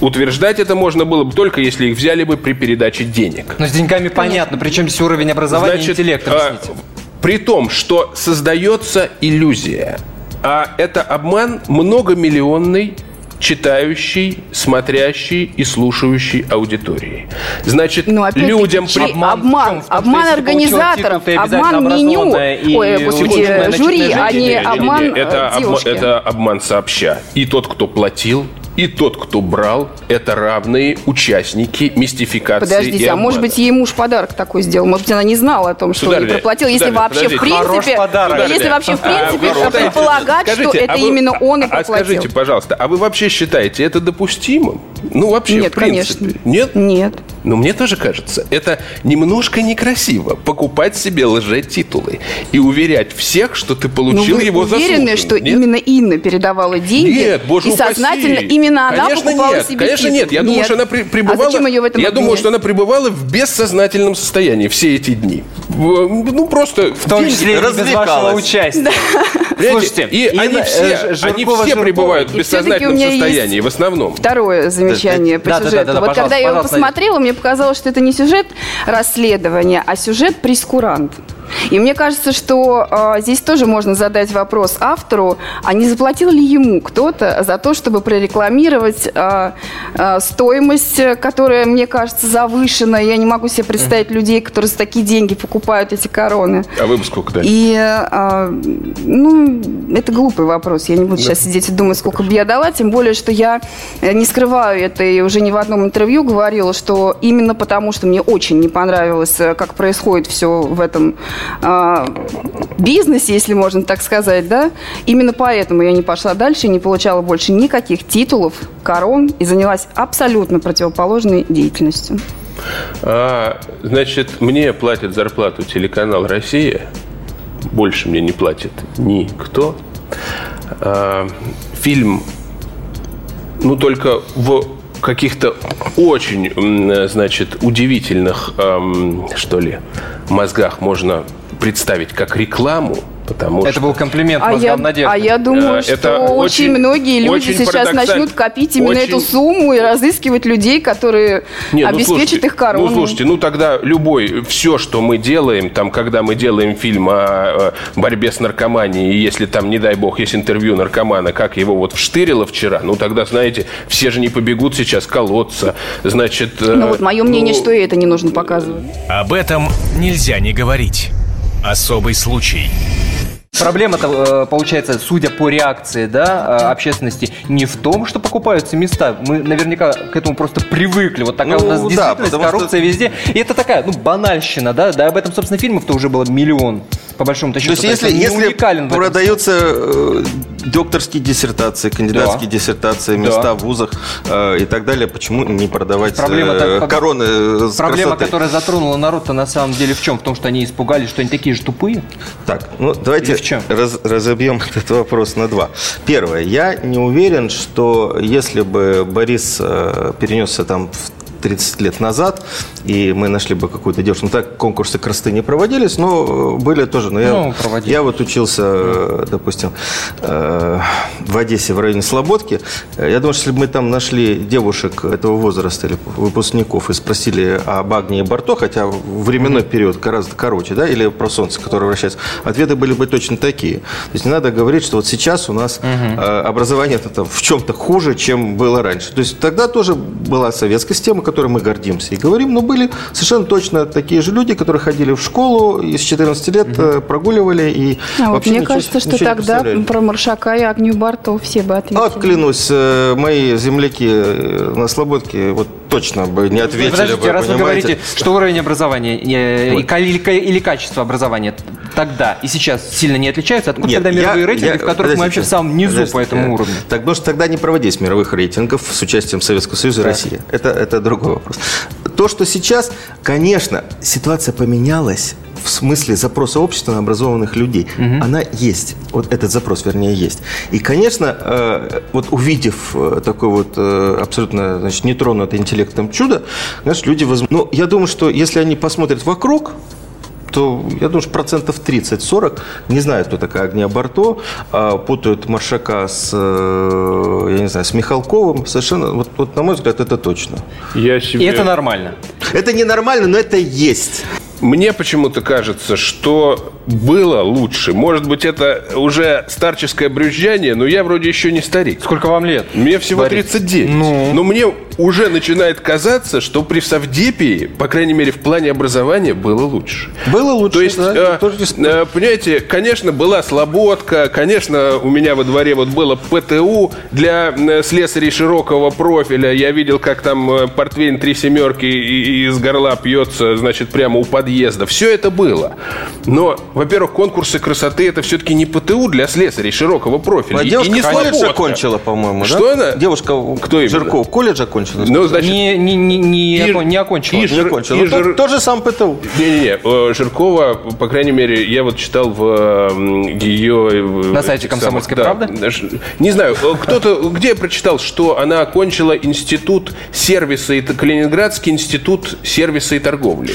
Утверждать 0.00 0.58
это 0.60 0.74
можно 0.74 1.04
было 1.04 1.24
бы 1.24 1.32
только, 1.32 1.60
если 1.60 1.86
их 1.86 1.96
взяли 1.96 2.24
бы 2.24 2.36
при 2.36 2.52
передаче 2.52 3.04
денег. 3.04 3.56
Но 3.58 3.66
с 3.66 3.72
деньгами 3.72 4.08
понятно, 4.08 4.58
причем 4.58 4.88
здесь 4.88 5.00
уровень 5.00 5.30
образования 5.30 5.82
и 5.82 5.90
интеллекта. 5.90 6.32
а, 6.32 6.46
объясните. 6.48 6.78
при 7.22 7.38
том, 7.38 7.70
что 7.70 8.12
создается 8.14 9.08
иллюзия, 9.20 9.98
а 10.42 10.74
это 10.78 11.02
обман 11.02 11.60
многомиллионный 11.68 12.94
читающий, 13.38 14.38
смотрящий 14.52 15.44
и 15.56 15.64
слушающий 15.64 16.44
аудитории. 16.50 17.28
Значит, 17.64 18.06
Ну, 18.06 18.26
людям... 18.34 18.86
при- 18.86 19.10
обман, 19.12 19.82
в 19.82 19.86
том, 19.86 19.98
обман 19.98 20.28
организаторов, 20.28 21.22
обман 21.28 21.84
меню, 21.88 22.34
и 22.34 22.76
ой, 22.76 23.04
господи, 23.04 23.76
жюри, 23.76 24.10
а 24.12 24.32
не 24.32 24.54
обман 24.58 25.14
это, 25.14 25.36
э, 25.36 25.56
обма- 25.56 25.58
девушки. 25.60 25.88
это 25.88 26.18
обман 26.18 26.60
сообща. 26.60 27.18
И 27.34 27.44
тот, 27.46 27.66
кто 27.68 27.86
платил, 27.86 28.46
и 28.76 28.86
тот, 28.86 29.16
кто 29.22 29.40
брал, 29.40 29.88
это 30.08 30.34
равные 30.34 30.98
участники 31.06 31.92
мистификации 31.96 32.66
и 32.66 32.68
Подождите, 32.68 33.10
а 33.10 33.16
может 33.16 33.40
быть, 33.40 33.58
ей 33.58 33.70
муж 33.70 33.92
подарок 33.94 34.32
такой 34.34 34.62
сделал? 34.62 34.86
Может 34.86 35.06
быть, 35.06 35.12
она 35.12 35.22
не 35.22 35.36
знала 35.36 35.70
о 35.70 35.74
том, 35.74 35.94
что 35.94 36.06
Сударыня, 36.06 36.26
ей 36.28 36.34
проплатил, 36.34 36.68
если 36.68 36.90
вообще 36.90 37.28
в 37.28 37.38
подождите. 37.38 37.40
Принципе, 37.40 37.96
подарок. 37.96 38.48
если 38.48 38.68
вообще 38.68 38.96
в 38.96 39.00
А, 39.02 39.08
принципе 39.28 39.48
считаете- 39.54 39.78
предполагать, 39.78 40.46
что 40.48 40.54
скажите, 40.56 40.78
это 40.78 40.92
а 40.92 40.96
вы- 40.96 41.08
именно 41.08 41.32
он 41.38 41.62
и 41.62 41.64
а 41.64 41.68
проплатил. 41.68 42.06
скажите, 42.06 42.28
пожалуйста, 42.28 42.74
а 42.74 42.88
вы 42.88 42.96
вообще 42.96 43.28
считаете 43.28 43.84
это 43.84 44.00
допустимым? 44.00 44.80
Ну, 45.12 45.30
вообще, 45.30 45.56
Нет, 45.56 45.72
в 45.72 45.76
принципе. 45.76 46.24
конечно. 46.24 46.40
Нет? 46.44 46.74
Нет. 46.74 47.14
Но 47.46 47.56
мне 47.56 47.72
тоже 47.72 47.96
кажется, 47.96 48.44
это 48.50 48.80
немножко 49.04 49.62
некрасиво 49.62 50.34
покупать 50.34 50.96
себе 50.96 51.24
лже-титулы 51.26 52.18
и 52.52 52.58
уверять 52.58 53.14
всех, 53.16 53.54
что 53.56 53.74
ты 53.76 53.86
Ну, 53.88 53.94
получил 53.94 54.36
вы 54.36 54.42
его 54.42 54.60
уверены, 54.62 55.06
заслуженно. 55.12 55.16
что 55.16 55.40
Нет? 55.40 55.54
именно 55.54 55.76
Инна 55.76 56.18
передавала 56.18 56.78
деньги? 56.80 57.10
Нет, 57.20 57.42
боже 57.46 57.68
И 57.68 57.72
упаси. 57.72 57.88
сознательно 57.94 58.40
именно 58.40 58.88
она 58.88 59.04
Конечно, 59.04 59.24
покупала 59.30 59.54
нет. 59.54 59.66
себе 59.66 59.78
Конечно, 59.78 60.04
титул? 60.10 60.18
нет. 60.18 60.32
Я 60.32 60.42
думаю, 60.42 60.64
что 60.64 60.74
она 60.74 60.86
при- 60.86 61.02
пребывала... 61.04 61.46
А 61.46 61.50
зачем 61.50 61.66
ее 61.66 61.80
в 61.80 61.84
этом 61.84 62.02
Я 62.02 62.10
думаю, 62.10 62.36
что 62.36 62.48
она 62.48 62.58
пребывала 62.58 63.10
в 63.10 63.30
бессознательном 63.32 64.14
состоянии 64.16 64.66
все 64.68 64.96
эти 64.96 65.12
дни. 65.14 65.44
Ну, 65.68 66.48
просто... 66.48 66.94
В 66.94 67.08
том 67.08 67.24
числе 67.28 67.54
и 67.54 67.56
без 67.60 67.92
вашего 67.92 68.32
участия. 68.34 68.82
Понимаете? 68.82 69.45
Слушайте, 69.58 70.08
и 70.10 70.28
они 70.36 70.54
Инна, 70.54 70.64
все, 70.64 70.82
э, 70.84 71.14
они 71.22 71.44
все 71.44 71.56
Жиркова. 71.64 71.82
пребывают 71.82 72.30
в 72.30 72.34
И 72.34 72.38
бессознательном 72.38 72.98
состоянии, 72.98 73.60
в 73.60 73.66
основном. 73.66 74.14
Второе 74.14 74.70
замечание 74.70 75.38
по 75.38 75.50
Да, 75.50 75.58
да, 75.58 75.64
да, 75.64 75.70
сюжету. 75.70 75.92
да, 75.94 76.00
вот 76.00 76.14
когда 76.14 76.36
я 76.36 76.50
его 76.50 76.62
посмотрела, 76.62 77.18
мне 77.18 77.32
показалось, 77.32 77.78
что 77.78 77.88
это 77.88 78.00
не 78.00 78.12
сюжет 78.12 78.46
расследования, 78.86 79.82
а 79.86 79.96
сюжет 79.96 80.36
прескурант. 80.36 81.12
И 81.70 81.78
мне 81.78 81.94
кажется, 81.94 82.32
что 82.32 82.86
а, 82.90 83.20
здесь 83.20 83.40
тоже 83.40 83.66
можно 83.66 83.94
задать 83.94 84.32
вопрос 84.32 84.76
автору, 84.80 85.38
а 85.62 85.72
не 85.72 85.88
заплатил 85.88 86.30
ли 86.30 86.44
ему 86.44 86.80
кто-то 86.80 87.42
за 87.44 87.58
то, 87.58 87.74
чтобы 87.74 88.00
прорекламировать 88.00 89.08
а, 89.14 89.54
а, 89.94 90.20
стоимость, 90.20 90.98
э, 90.98 91.16
которая, 91.16 91.66
мне 91.66 91.86
кажется, 91.86 92.26
завышена. 92.26 92.98
Я 92.98 93.16
не 93.16 93.26
могу 93.26 93.48
себе 93.48 93.64
представить 93.64 94.10
людей, 94.10 94.40
которые 94.40 94.68
за 94.68 94.78
такие 94.78 95.04
деньги 95.04 95.34
покупают 95.34 95.92
эти 95.92 96.08
короны. 96.08 96.64
А 96.80 96.86
вы 96.86 96.96
бы 96.96 97.04
сколько 97.04 97.32
дали? 97.32 97.46
И, 97.48 97.74
а, 97.76 98.48
ну, 98.50 99.60
это 99.94 100.12
глупый 100.12 100.46
вопрос. 100.46 100.88
Я 100.88 100.96
не 100.96 101.04
буду 101.04 101.20
сейчас 101.20 101.40
сидеть 101.40 101.68
и 101.68 101.72
думать, 101.72 101.98
сколько 101.98 102.22
бы 102.22 102.32
я 102.32 102.44
дала. 102.44 102.72
Тем 102.72 102.90
более, 102.90 103.14
что 103.14 103.32
я 103.32 103.60
э, 104.00 104.12
не 104.12 104.24
скрываю 104.24 104.80
это 104.80 105.04
и 105.04 105.20
уже 105.20 105.40
не 105.40 105.52
в 105.52 105.56
одном 105.56 105.84
интервью 105.84 106.24
говорила, 106.24 106.72
что 106.72 107.16
именно 107.20 107.54
потому, 107.54 107.92
что 107.92 108.06
мне 108.06 108.20
очень 108.20 108.60
не 108.60 108.68
понравилось, 108.68 109.40
э, 109.40 109.54
как 109.54 109.74
происходит 109.74 110.26
все 110.26 110.62
в 110.62 110.80
этом 110.80 111.16
бизнесе, 112.78 113.34
если 113.34 113.54
можно 113.54 113.82
так 113.82 114.02
сказать, 114.02 114.48
да, 114.48 114.70
именно 115.06 115.32
поэтому 115.32 115.82
я 115.82 115.92
не 115.92 116.02
пошла 116.02 116.34
дальше 116.34 116.68
не 116.68 116.78
получала 116.78 117.22
больше 117.22 117.52
никаких 117.52 118.04
титулов, 118.04 118.54
корон 118.82 119.30
и 119.38 119.44
занялась 119.44 119.88
абсолютно 119.94 120.60
противоположной 120.60 121.44
деятельностью. 121.48 122.18
А, 123.02 123.60
значит, 123.82 124.40
мне 124.40 124.72
платит 124.72 125.14
зарплату 125.14 125.62
телеканал 125.62 126.26
«Россия». 126.26 126.82
Больше 127.72 128.08
мне 128.08 128.20
не 128.20 128.32
платит 128.32 128.72
никто. 128.96 129.76
А, 130.80 131.28
фильм, 131.74 132.22
ну, 133.62 133.76
только 133.76 134.20
в 134.34 134.75
каких-то 135.00 135.56
очень, 135.96 137.08
значит, 137.08 137.58
удивительных, 137.62 138.52
ам, 138.58 139.28
что 139.34 139.60
ли, 139.60 139.80
мозгах 140.28 140.80
можно 140.80 141.24
представить 141.60 142.10
как 142.10 142.36
рекламу, 142.36 142.98
потому 143.26 143.62
Это 143.62 143.72
что... 143.72 143.80
был 143.80 143.94
комплимент 143.94 144.42
А 144.44 144.48
я, 144.48 144.52
мозгам 144.52 144.82
надежды. 144.82 145.10
а 145.12 145.18
я 145.18 145.38
думаю, 145.38 145.78
Э, 145.78 145.82
что 145.82 145.92
это 145.92 146.18
очень, 146.18 146.70
очень- 146.70 146.78
многие 146.78 147.18
люди 147.20 147.28
очень 147.50 147.54
сейчас 147.58 147.92
начнут 147.92 148.32
копить 148.32 148.76
именно 148.76 148.90
очень- 148.92 149.02
эту 149.08 149.20
сумму 149.20 149.72
и 149.74 149.80
разыскивать 149.80 150.44
людей, 150.46 150.80
которые 150.80 151.44
Не, 151.72 151.82
ну, 151.82 151.88
обеспечат 151.88 152.06
слушайте, 152.20 152.46
их 152.46 152.56
корону. 152.56 152.86
Ну, 152.88 152.92
слушайте, 152.94 153.24
ну 153.24 153.36
тогда 153.36 153.78
любой, 153.82 154.42
все, 154.48 154.78
что 154.78 155.00
мы 155.00 155.18
делаем, 155.18 155.70
там, 155.70 155.90
когда 155.90 156.22
мы 156.22 156.34
делаем 156.34 156.76
фильм 156.76 157.08
о, 157.10 157.72
борьбе 157.96 158.30
с 158.32 158.40
наркоманией, 158.40 159.12
и 159.14 159.18
если 159.18 159.46
там, 159.46 159.70
не 159.70 159.78
дай 159.78 159.94
бог, 159.94 160.18
есть 160.20 160.34
интервью 160.34 160.76
наркомана, 160.76 161.32
как 161.32 161.56
его 161.56 161.74
вот 161.74 161.92
вштырило 161.92 162.46
вчера, 162.46 162.80
ну 162.82 162.96
тогда, 162.96 163.24
знаете, 163.24 163.66
все 163.88 164.10
же 164.10 164.20
не 164.20 164.28
побегут 164.28 164.74
сейчас 164.76 165.06
колоться, 165.06 165.74
значит... 166.04 166.60
э, 166.62 166.74
Ну 166.74 166.88
вот 166.88 167.00
мое 167.00 167.24
мнение, 167.24 167.54
ну, 167.54 167.60
что 167.60 167.70
и 167.70 167.80
это 167.80 167.96
не 167.96 168.06
нужно 168.06 168.30
показывать. 168.30 168.84
Об 169.08 169.32
этом 169.32 169.68
нельзя 169.98 170.38
не 170.40 170.52
говорить. 170.52 171.10
Особый 171.64 172.14
случай. 172.14 172.70
Проблема-то, 173.60 174.42
э, 174.42 174.46
получается, 174.46 174.98
судя 174.98 175.30
по 175.30 175.48
реакции 175.48 176.06
да, 176.06 176.58
э, 176.60 176.64
общественности, 176.70 177.32
не 177.48 177.64
в 177.64 177.76
том, 177.76 178.06
что 178.06 178.18
покупаются 178.20 178.76
места. 178.76 179.16
Мы 179.26 179.38
наверняка 179.38 179.92
к 179.92 180.16
этому 180.16 180.34
просто 180.34 180.60
привыкли. 180.60 181.22
Вот 181.24 181.36
такая 181.36 181.58
Ну, 181.58 181.64
у 181.64 181.68
нас 181.68 181.80
да, 181.80 181.86
действительность, 181.88 182.16
потому 182.32 182.42
что- 182.44 182.52
коррупция 182.52 182.80
везде. 182.80 183.12
И 183.34 183.38
это 183.38 183.54
такая, 183.54 183.82
ну, 183.84 183.92
банальщина, 183.92 184.72
да? 184.72 184.92
Да, 184.92 185.06
об 185.08 185.16
этом, 185.16 185.32
собственно, 185.32 185.58
фильмов-то 185.58 185.94
уже 185.94 186.08
было 186.08 186.24
миллион, 186.28 186.82
по 187.16 187.24
большому-то 187.24 187.58
То 187.60 187.64
счету. 187.64 187.86
есть, 187.86 188.02
если, 188.02 188.16
если 188.16 188.52
продается 188.88 189.58
э, 189.62 190.24
докторские 190.66 191.22
диссертации, 191.22 191.90
кандидатские 191.90 192.46
Да. 192.46 192.52
диссертации, 192.52 193.16
места 193.16 193.42
Да. 193.42 193.54
в 193.54 193.58
вузах 193.60 193.90
э, 194.28 194.58
и 194.60 194.64
так 194.66 194.84
далее. 194.84 195.06
Почему 195.06 195.44
не 195.44 195.68
продавать 195.68 196.16
Проблема 196.16 196.52
э, 196.54 196.80
так- 196.80 196.90
короны 196.90 197.22
э, 197.22 197.68
с 197.72 197.76
Проблема, 197.76 198.10
красотой? 198.12 198.26
которая 198.26 198.48
затронула 198.48 198.96
народ-то 198.96 199.32
на 199.32 199.46
самом 199.46 199.72
деле 199.74 199.94
в 199.94 200.02
чем? 200.02 200.18
В 200.18 200.22
том, 200.22 200.34
что 200.34 200.48
они 200.48 200.64
испугались, 200.64 201.08
что 201.08 201.20
они 201.22 201.30
такие 201.30 201.54
же 201.54 201.62
тупые? 201.62 202.02
Так, 202.46 202.68
ну 202.78 202.94
давайте 202.94 203.32
Или 203.32 203.38
в 203.38 203.42
чем? 203.42 203.62
раз- 203.68 203.98
разобьем 204.04 204.60
этот 204.74 204.90
вопрос 204.90 205.36
на 205.36 205.48
два. 205.48 205.70
Первое, 206.04 206.42
я 206.42 206.74
не 206.74 206.98
уверен, 206.98 207.48
что 207.50 208.18
если 208.20 208.62
бы 208.62 209.04
Борис 209.08 209.58
э, 209.60 210.12
перенесся 210.18 210.64
там 210.64 210.90
в 210.92 211.15
30 211.40 211.80
лет 211.80 212.00
назад, 212.00 212.44
и 212.84 213.12
мы 213.12 213.28
нашли 213.28 213.54
бы 213.54 213.68
какую-то 213.68 214.02
девушку. 214.02 214.26
Ну, 214.26 214.30
так 214.30 214.56
конкурсы 214.56 214.98
красоты 214.98 215.32
не 215.32 215.42
проводились, 215.42 215.98
но 215.98 216.56
э, 216.58 216.62
были 216.62 216.84
тоже. 216.84 217.10
Но 217.12 217.20
я, 217.20 217.32
Ну, 217.32 217.54
проводили. 217.60 217.92
я 217.92 218.02
вот 218.02 218.20
учился, 218.20 218.62
э, 218.64 219.24
допустим, 219.30 219.72
э, 220.20 220.80
в 221.20 221.36
Одессе, 221.36 221.74
в 221.74 221.80
районе 221.80 222.02
Слободки. 222.02 222.60
Я 222.98 223.18
думаю, 223.20 223.34
что 223.34 223.42
если 223.42 223.50
бы 223.52 223.58
мы 223.60 223.66
там 223.68 223.90
нашли 223.90 224.36
девушек 224.36 225.04
этого 225.04 225.36
возраста 225.36 225.86
или 225.86 225.96
выпускников 226.16 226.90
и 226.90 226.94
спросили 226.94 227.60
об 227.66 227.92
Агнии 227.92 228.22
Барто, 228.22 228.56
хотя 228.56 228.86
временной 228.86 229.62
период 229.62 230.00
гораздо 230.00 230.34
короче, 230.36 230.74
да, 230.74 230.86
или 230.88 231.08
про 231.08 231.28
Солнце, 231.28 231.60
которое 231.60 231.86
вращается, 231.86 232.18
ответы 232.44 232.76
были 232.76 232.92
бы 232.92 233.06
точно 233.06 233.36
такие. 233.36 233.78
То 233.78 234.12
есть 234.14 234.24
не 234.24 234.30
надо 234.30 234.50
говорить, 234.50 234.84
что 234.84 234.96
вот 234.96 235.06
сейчас 235.06 235.48
у 235.48 235.52
нас 235.52 235.80
э, 235.82 236.40
образование 236.40 237.00
это 237.04 237.24
в 237.24 237.42
чем-то 237.42 237.72
хуже, 237.72 238.14
чем 238.14 238.56
было 238.56 238.82
раньше. 238.82 239.12
То 239.12 239.20
есть 239.20 239.38
тогда 239.38 239.68
тоже 239.68 239.94
была 239.94 240.52
советская 240.52 240.96
система, 240.96 241.22
которой 241.26 241.48
мы 241.48 241.60
гордимся 241.60 242.14
и 242.14 242.16
говорим, 242.16 242.54
но 242.54 242.62
были 242.62 242.90
совершенно 243.12 243.44
точно 243.44 243.84
такие 243.84 244.22
же 244.22 244.32
люди, 244.32 244.54
которые 244.54 244.80
ходили 244.80 245.12
в 245.12 245.20
школу 245.20 245.80
и 245.82 245.98
с 245.98 246.00
14 246.00 246.48
лет 246.54 246.68
э, 246.78 247.00
прогуливали 247.00 247.70
и 247.70 247.98
А 248.18 248.26
вот 248.26 248.32
вообще 248.36 248.50
мне 248.50 248.60
ничего- 248.60 248.74
кажется, 248.74 249.00
что 249.00 249.10
ничего 249.12 249.28
тогда 249.34 249.64
про 249.86 250.00
Маршака 250.00 250.54
и 250.54 250.62
Агню 250.62 250.94
Барту 250.96 251.38
все 251.42 251.62
бы 251.62 251.76
ответили. 251.76 251.98
А, 252.06 252.08
клянусь, 252.10 252.68
э, 252.70 253.14
мои 253.16 253.56
земляки 253.56 254.06
э, 254.08 254.72
на 254.76 254.88
Слободке 254.88 255.50
вот 255.50 255.68
точно 255.88 256.26
бы 256.26 256.48
не 256.48 256.60
ответили 256.60 256.90
Подождите, 256.90 257.20
бы, 257.20 257.32
раз 257.32 257.46
вы 257.46 257.54
понимаете? 257.54 257.82
говорите, 257.88 258.00
что 258.16 258.34
уровень 258.34 258.58
образования 258.60 259.72
Вот. 259.72 259.80
и 259.80 259.82
ка- 259.84 259.98
или, 259.98 260.18
ка- 260.18 260.30
или 260.32 260.58
качество 260.60 261.02
образования 261.02 261.54
тогда 261.94 262.38
и 262.42 262.48
сейчас 262.48 262.88
сильно 262.90 263.16
не 263.16 263.28
отличаются, 263.28 263.70
откуда 263.70 263.88
Нет, 263.88 264.02
тогда 264.02 264.18
мировые 264.18 264.40
я- 264.42 264.46
рейтинги, 264.46 264.68
я- 264.72 264.78
в 264.78 264.84
которых 264.84 265.16
мы 265.16 265.24
вообще 265.24 265.40
в 265.40 265.46
самом 265.46 265.76
низу 265.76 266.06
по 266.08 266.18
этому 266.20 266.54
уровню? 266.54 266.74
Так, 266.88 267.00
потому 267.00 267.14
что 267.14 267.24
тогда 267.24 267.48
не 267.48 267.56
проводились 267.56 268.00
мировых 268.00 268.32
рейтингов 268.32 268.82
с 268.90 269.00
участием 269.02 269.40
Советского 269.40 269.76
Союза 269.76 270.02
и 270.02 270.04
России. 270.04 270.40
Это, 270.50 270.68
это 270.70 271.00
другой 271.16 271.34
вопрос. 271.34 271.58
То, 272.16 272.28
что 272.28 272.46
сейчас, 272.46 272.90
конечно, 273.22 273.84
ситуация 274.00 274.52
поменялась 274.52 275.34
в 275.66 275.70
смысле 275.70 276.16
запроса 276.16 276.60
общества 276.60 276.92
на 276.92 276.98
образованных 276.98 277.56
людей. 277.56 277.88
Она 277.98 278.42
есть. 278.52 278.94
Вот 279.10 279.32
этот 279.32 279.50
запрос, 279.50 279.84
вернее, 279.84 280.14
есть. 280.14 280.40
И, 280.70 280.78
конечно, 280.78 281.36
э, 281.38 282.00
вот 282.12 282.28
увидев 282.30 282.94
э, 282.94 283.20
такой 283.24 283.48
вот 283.48 283.72
э, 283.76 284.18
абсолютно 284.20 284.78
значит, 284.78 285.04
нетронутый 285.04 285.58
интеллектом 285.58 286.10
чудо, 286.10 286.44
знаешь, 286.82 287.04
люди 287.04 287.24
возьмут... 287.24 287.50
Ну, 287.50 287.68
я 287.72 287.86
думаю, 287.86 288.06
что 288.06 288.30
если 288.30 288.60
они 288.60 288.76
посмотрят 288.76 289.26
вокруг, 289.26 289.72
то 290.52 290.84
я 291.00 291.08
думаю, 291.08 291.22
что 291.22 291.30
процентов 291.30 291.80
30-40 291.86 292.60
не 292.88 293.00
знают, 293.00 293.28
кто 293.28 293.36
такая 293.36 293.64
Агния 293.64 293.88
Барто, 293.88 294.38
а 294.72 294.96
путают 294.98 295.48
Маршака 295.48 296.08
с, 296.08 296.30
э, 296.32 297.46
я 297.50 297.58
не 297.58 297.68
знаю, 297.68 297.84
с 297.84 297.94
Михалковым. 297.94 298.66
Совершенно, 298.66 299.12
вот, 299.12 299.28
вот 299.36 299.56
на 299.56 299.62
мой 299.62 299.74
взгляд, 299.74 300.00
это 300.00 300.16
точно. 300.16 300.58
Я 300.94 301.16
И 301.16 301.20
себе... 301.20 301.46
это 301.46 301.64
нормально. 301.64 302.14
Это 302.52 302.72
ненормально, 302.72 303.26
но 303.26 303.38
это 303.38 303.56
есть. 303.56 304.24
Мне 304.60 304.92
почему-то 304.92 305.40
кажется, 305.40 305.96
что 305.96 306.72
было 306.86 307.42
лучше. 307.42 307.92
Может 307.92 308.26
быть, 308.26 308.44
это 308.44 308.84
уже 308.94 309.44
старческое 309.48 310.08
брюзжание, 310.08 310.74
но 310.74 310.86
я 310.86 311.04
вроде 311.04 311.28
еще 311.28 311.52
не 311.52 311.60
старик. 311.60 312.00
Сколько 312.02 312.26
вам 312.26 312.44
лет? 312.44 312.66
Мне 312.74 312.98
всего 312.98 313.22
Борис? 313.22 313.46
39. 313.46 313.90
Ну? 313.90 314.32
Но 314.32 314.42
мне 314.42 314.66
уже 314.98 315.28
начинает 315.28 315.80
казаться, 315.80 316.40
что 316.40 316.62
при 316.62 316.80
Савдепии, 316.80 317.66
по 317.66 317.88
крайней 317.88 318.14
мере, 318.14 318.32
в 318.32 318.38
плане 318.38 318.70
образования, 318.70 319.34
было 319.34 319.64
лучше. 319.64 320.10
Было 320.32 320.52
лучше, 320.52 320.74
То 320.74 320.82
есть, 320.82 320.96
да, 320.96 321.38
э, 321.40 321.48
э, 321.78 322.06
понимаете, 322.12 322.60
конечно, 322.60 323.12
была 323.12 323.42
слободка, 323.42 324.28
конечно, 324.28 324.96
у 324.98 325.10
меня 325.10 325.34
во 325.34 325.44
дворе 325.44 325.74
вот 325.74 325.88
было 325.88 326.16
ПТУ 326.16 326.92
для 327.12 327.54
э, 327.56 327.82
слесарей 327.82 328.30
широкого 328.30 328.90
профиля. 328.90 329.52
Я 329.52 329.70
видел, 329.70 329.98
как 329.98 330.22
там 330.22 330.50
э, 330.50 330.68
портвейн 330.68 331.18
три 331.18 331.34
семерки 331.34 331.86
из 331.86 332.58
горла 332.58 332.96
пьется, 332.96 333.56
значит, 333.56 333.90
прямо 333.90 334.18
у 334.18 334.24
подъезда. 334.50 334.86
Все 334.86 335.12
это 335.12 335.30
было. 335.30 335.74
Но, 336.24 336.56
во-первых, 336.74 337.12
конкурсы 337.12 337.58
красоты 337.58 338.08
это 338.08 338.22
все-таки 338.22 338.54
не 338.54 338.64
ПТУ 338.64 339.08
для 339.08 339.26
слесарей 339.26 339.72
широкого 339.72 340.18
профиля. 340.18 340.58
А 340.58 340.62
И- 340.62 340.66
и 340.68 340.70
девушка 340.70 340.92
не 340.94 341.02
колледж 341.02 341.30
слободка. 341.34 341.50
окончила, 341.50 341.98
по-моему, 341.98 342.40
да? 342.42 342.46
Что 342.46 342.70
она? 342.72 342.92
Девушка 342.92 343.32
Кто 343.60 343.78
именно? 343.80 343.88
Жирков 343.90 344.30
колледж 344.30 344.62
окончила? 344.62 345.04
Ну, 345.08 345.26
значит, 345.26 345.50
Не, 345.50 345.76
не, 345.76 345.96
не, 345.96 346.16
не, 346.18 346.56
И- 346.58 346.84
не 346.84 346.96
окончила. 346.96 347.38
и 347.38 347.40
не 347.42 347.46
Жир- 347.48 347.66
окончила. 347.66 347.96
и 347.96 348.00
Ну, 348.04 348.08
то- 348.10 348.22
Жир- 348.22 348.34
Тоже 348.36 348.60
сам 348.60 348.82
ПТУ. 348.82 349.18
Не-не-не, 349.38 349.78
э, 349.82 350.14
Жиркова, 350.14 350.74
по 350.98 351.08
крайней 351.08 351.32
мере, 351.32 351.64
я 351.64 351.82
вот 351.82 351.96
читал 351.96 352.30
в 352.30 352.92
ее... 353.40 353.88
э, 353.92 354.32
На 354.32 354.42
сайте 354.42 354.68
«Комсомольской 354.68 355.16
самых, 355.16 355.38
да, 355.38 355.46
правды»? 355.46 355.70
Ш- 355.70 355.86
Не 356.20 356.30
знаю, 356.30 356.54
э, 356.62 356.74
кто-то, 356.80 357.30
где 357.30 357.48
я 357.48 357.54
прочитал, 357.56 357.98
что 357.98 358.38
она 358.38 358.60
окончила 358.60 359.12
институт 359.16 359.92
сервиса, 360.12 360.74
и 360.74 360.80
Калининградский 360.82 361.72
институт 361.72 362.36
сервиса 362.44 362.94
и 362.94 362.98
торговли. 363.00 363.54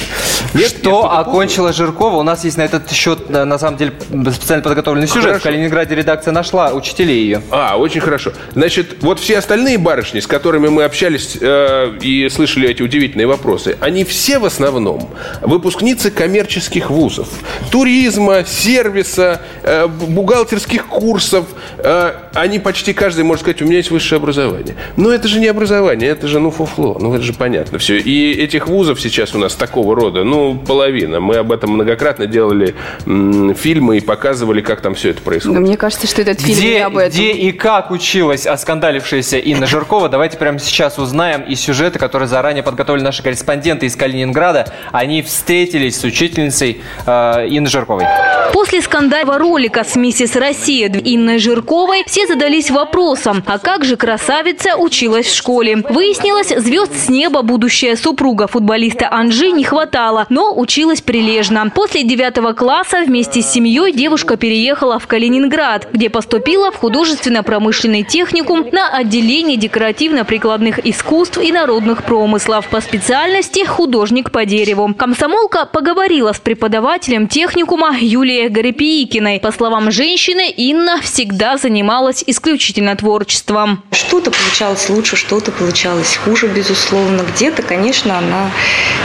Нет, 0.54 0.81
Что 0.82 1.12
окончила 1.12 1.74
Жиркова? 1.74 2.17
У 2.17 2.24
нас 2.24 2.44
есть 2.44 2.58
на 2.58 2.63
этот 2.63 2.91
счет, 2.91 3.30
на 3.30 3.46
на 3.46 3.60
самом 3.60 3.78
деле, 3.78 3.94
специально 4.34 4.63
подготовленный 4.63 5.08
сюжет. 5.08 5.24
Хорошо. 5.24 5.39
В 5.39 5.44
Калининграде 5.44 5.96
редакция 5.96 6.32
нашла 6.32 6.72
учителей 6.74 7.24
ее. 7.24 7.41
А, 7.52 7.78
очень 7.78 8.02
хорошо. 8.02 8.32
Значит, 8.54 8.98
вот 9.02 9.20
все 9.20 9.38
остальные 9.38 9.78
барышни, 9.78 10.20
с 10.20 10.28
которыми 10.28 10.70
мы 10.70 10.84
общались 10.84 11.38
э, 11.39 11.98
и 12.02 12.30
слышали 12.30 12.70
эти 12.70 12.82
удивительные 12.82 13.28
вопросы, 13.28 13.78
они 13.82 14.04
все 14.04 14.39
в 14.39 14.46
основном 14.46 15.10
выпускницы 15.41 16.12
коммерческих 16.12 16.89
вузов. 16.89 17.28
Туризма, 17.72 18.46
сервиса, 18.46 19.41
э, 19.63 19.88
бухгалтерских 19.88 20.88
курсов. 20.88 21.46
Э, 21.78 22.13
они 22.34 22.60
почти 22.60 22.94
каждый 22.94 23.24
может 23.24 23.41
сказать, 23.41 23.62
у 23.62 23.65
меня 23.65 23.78
есть 23.78 23.91
высшее 23.91 24.17
образование. 24.17 24.76
Но 24.98 25.12
это 25.12 25.28
же 25.28 25.39
не 25.39 25.48
образование, 25.48 26.10
это 26.10 26.28
же, 26.28 26.39
ну, 26.39 26.52
фуфло. 26.52 26.98
Ну, 27.00 27.13
это 27.13 27.24
же 27.24 27.34
понятно 27.34 27.78
все. 27.78 27.98
И 28.00 28.32
этих 28.34 28.67
вузов 28.67 29.00
сейчас 29.02 29.36
у 29.36 29.38
нас 29.38 29.56
такого 29.56 29.96
рода, 29.96 30.24
ну, 30.24 30.60
половина. 30.71 31.19
Мы 31.19 31.36
об 31.36 31.51
этом 31.51 31.71
многократно 31.71 32.27
делали 32.27 32.75
фильмы 33.05 33.97
и 33.97 33.99
показывали, 33.99 34.62
как 34.62 34.79
там 34.79 34.95
все 34.95 35.10
это 35.10 35.21
происходит. 35.21 35.60
Но 35.60 35.65
мне 35.65 35.75
кажется, 35.75 36.07
что 36.07 36.21
этот 36.21 36.39
фильм 36.39 36.57
не 36.57 36.62
Где, 36.62 36.84
об 36.84 36.95
этом. 36.97 37.12
где 37.12 37.31
и 37.34 37.51
как 37.51 37.91
училась 37.91 38.47
оскандалившаяся 38.47 39.38
Инна 39.38 39.65
Жиркова, 39.67 40.07
давайте 40.07 40.38
прямо 40.38 40.60
сейчас 40.60 40.97
узнаем 40.97 41.41
из 41.41 41.60
сюжета, 41.60 41.99
который 41.99 42.27
заранее 42.29 42.63
подготовили 42.63 43.03
наши 43.03 43.21
корреспонденты 43.21 43.86
из 43.86 43.97
Калининграда. 43.97 44.71
Они 44.93 45.21
встретились 45.21 45.99
с 45.99 46.05
учительницей 46.05 46.81
э, 47.05 47.12
Инны 47.49 47.67
Жирковой. 47.67 48.05
После 48.53 48.81
скандального 48.81 49.38
ролика 49.38 49.84
с 49.84 49.97
«Миссис 49.97 50.38
Россия» 50.38 50.88
Инной 50.88 51.38
Жирковой 51.39 52.03
все 52.07 52.27
задались 52.27 52.71
вопросом, 52.71 53.43
а 53.45 53.60
как 53.60 53.84
же 53.84 53.97
красавица 53.97 54.77
училась 54.77 55.25
в 55.27 55.36
школе? 55.36 55.84
Выяснилось, 55.89 56.47
звезд 56.57 56.93
с 56.97 57.10
неба 57.10 57.41
будущая 57.41 57.97
супруга 57.97 58.47
футболиста 58.47 59.10
Анжи 59.12 59.51
не 59.51 59.65
хватало, 59.65 60.25
но 60.29 60.53
училась 60.62 61.02
прилежно. 61.02 61.69
После 61.74 62.04
девятого 62.04 62.54
класса 62.54 63.04
вместе 63.06 63.41
с 63.41 63.52
семьей 63.52 63.91
девушка 63.91 64.38
переехала 64.38 65.00
в 65.00 65.08
Калининград, 65.08 65.88
где 65.91 66.10
поступила 66.10 66.71
в 66.71 66.78
художественно-промышленный 66.78 68.04
техникум 68.04 68.67
на 68.71 68.88
отделение 68.95 69.58
декоративно-прикладных 69.58 70.86
искусств 70.86 71.39
и 71.39 71.52
народных 71.52 72.04
промыслов 72.04 72.67
по 72.67 72.80
специальности 72.80 73.65
художник 73.65 74.32
по 74.32 74.45
дереву. 74.45 74.93
Комсомолка 74.93 75.65
поговорила 75.65 76.32
с 76.32 76.39
преподавателем 76.39 77.28
техникума 77.28 77.97
Юлией 78.00 78.50
Горепиикиной. 78.50 79.39
По 79.39 79.52
словам 79.52 79.91
женщины, 79.91 80.50
Инна 80.56 81.02
всегда 81.02 81.58
занималась 81.58 82.24
исключительно 82.26 82.95
творчеством. 82.95 83.84
Что-то 83.91 84.30
получалось 84.32 84.89
лучше, 84.89 85.15
что-то 85.15 85.52
получалось 85.52 86.19
хуже, 86.24 86.47
безусловно. 86.47 87.24
Где-то, 87.36 87.63
конечно, 87.63 88.17
она 88.17 88.52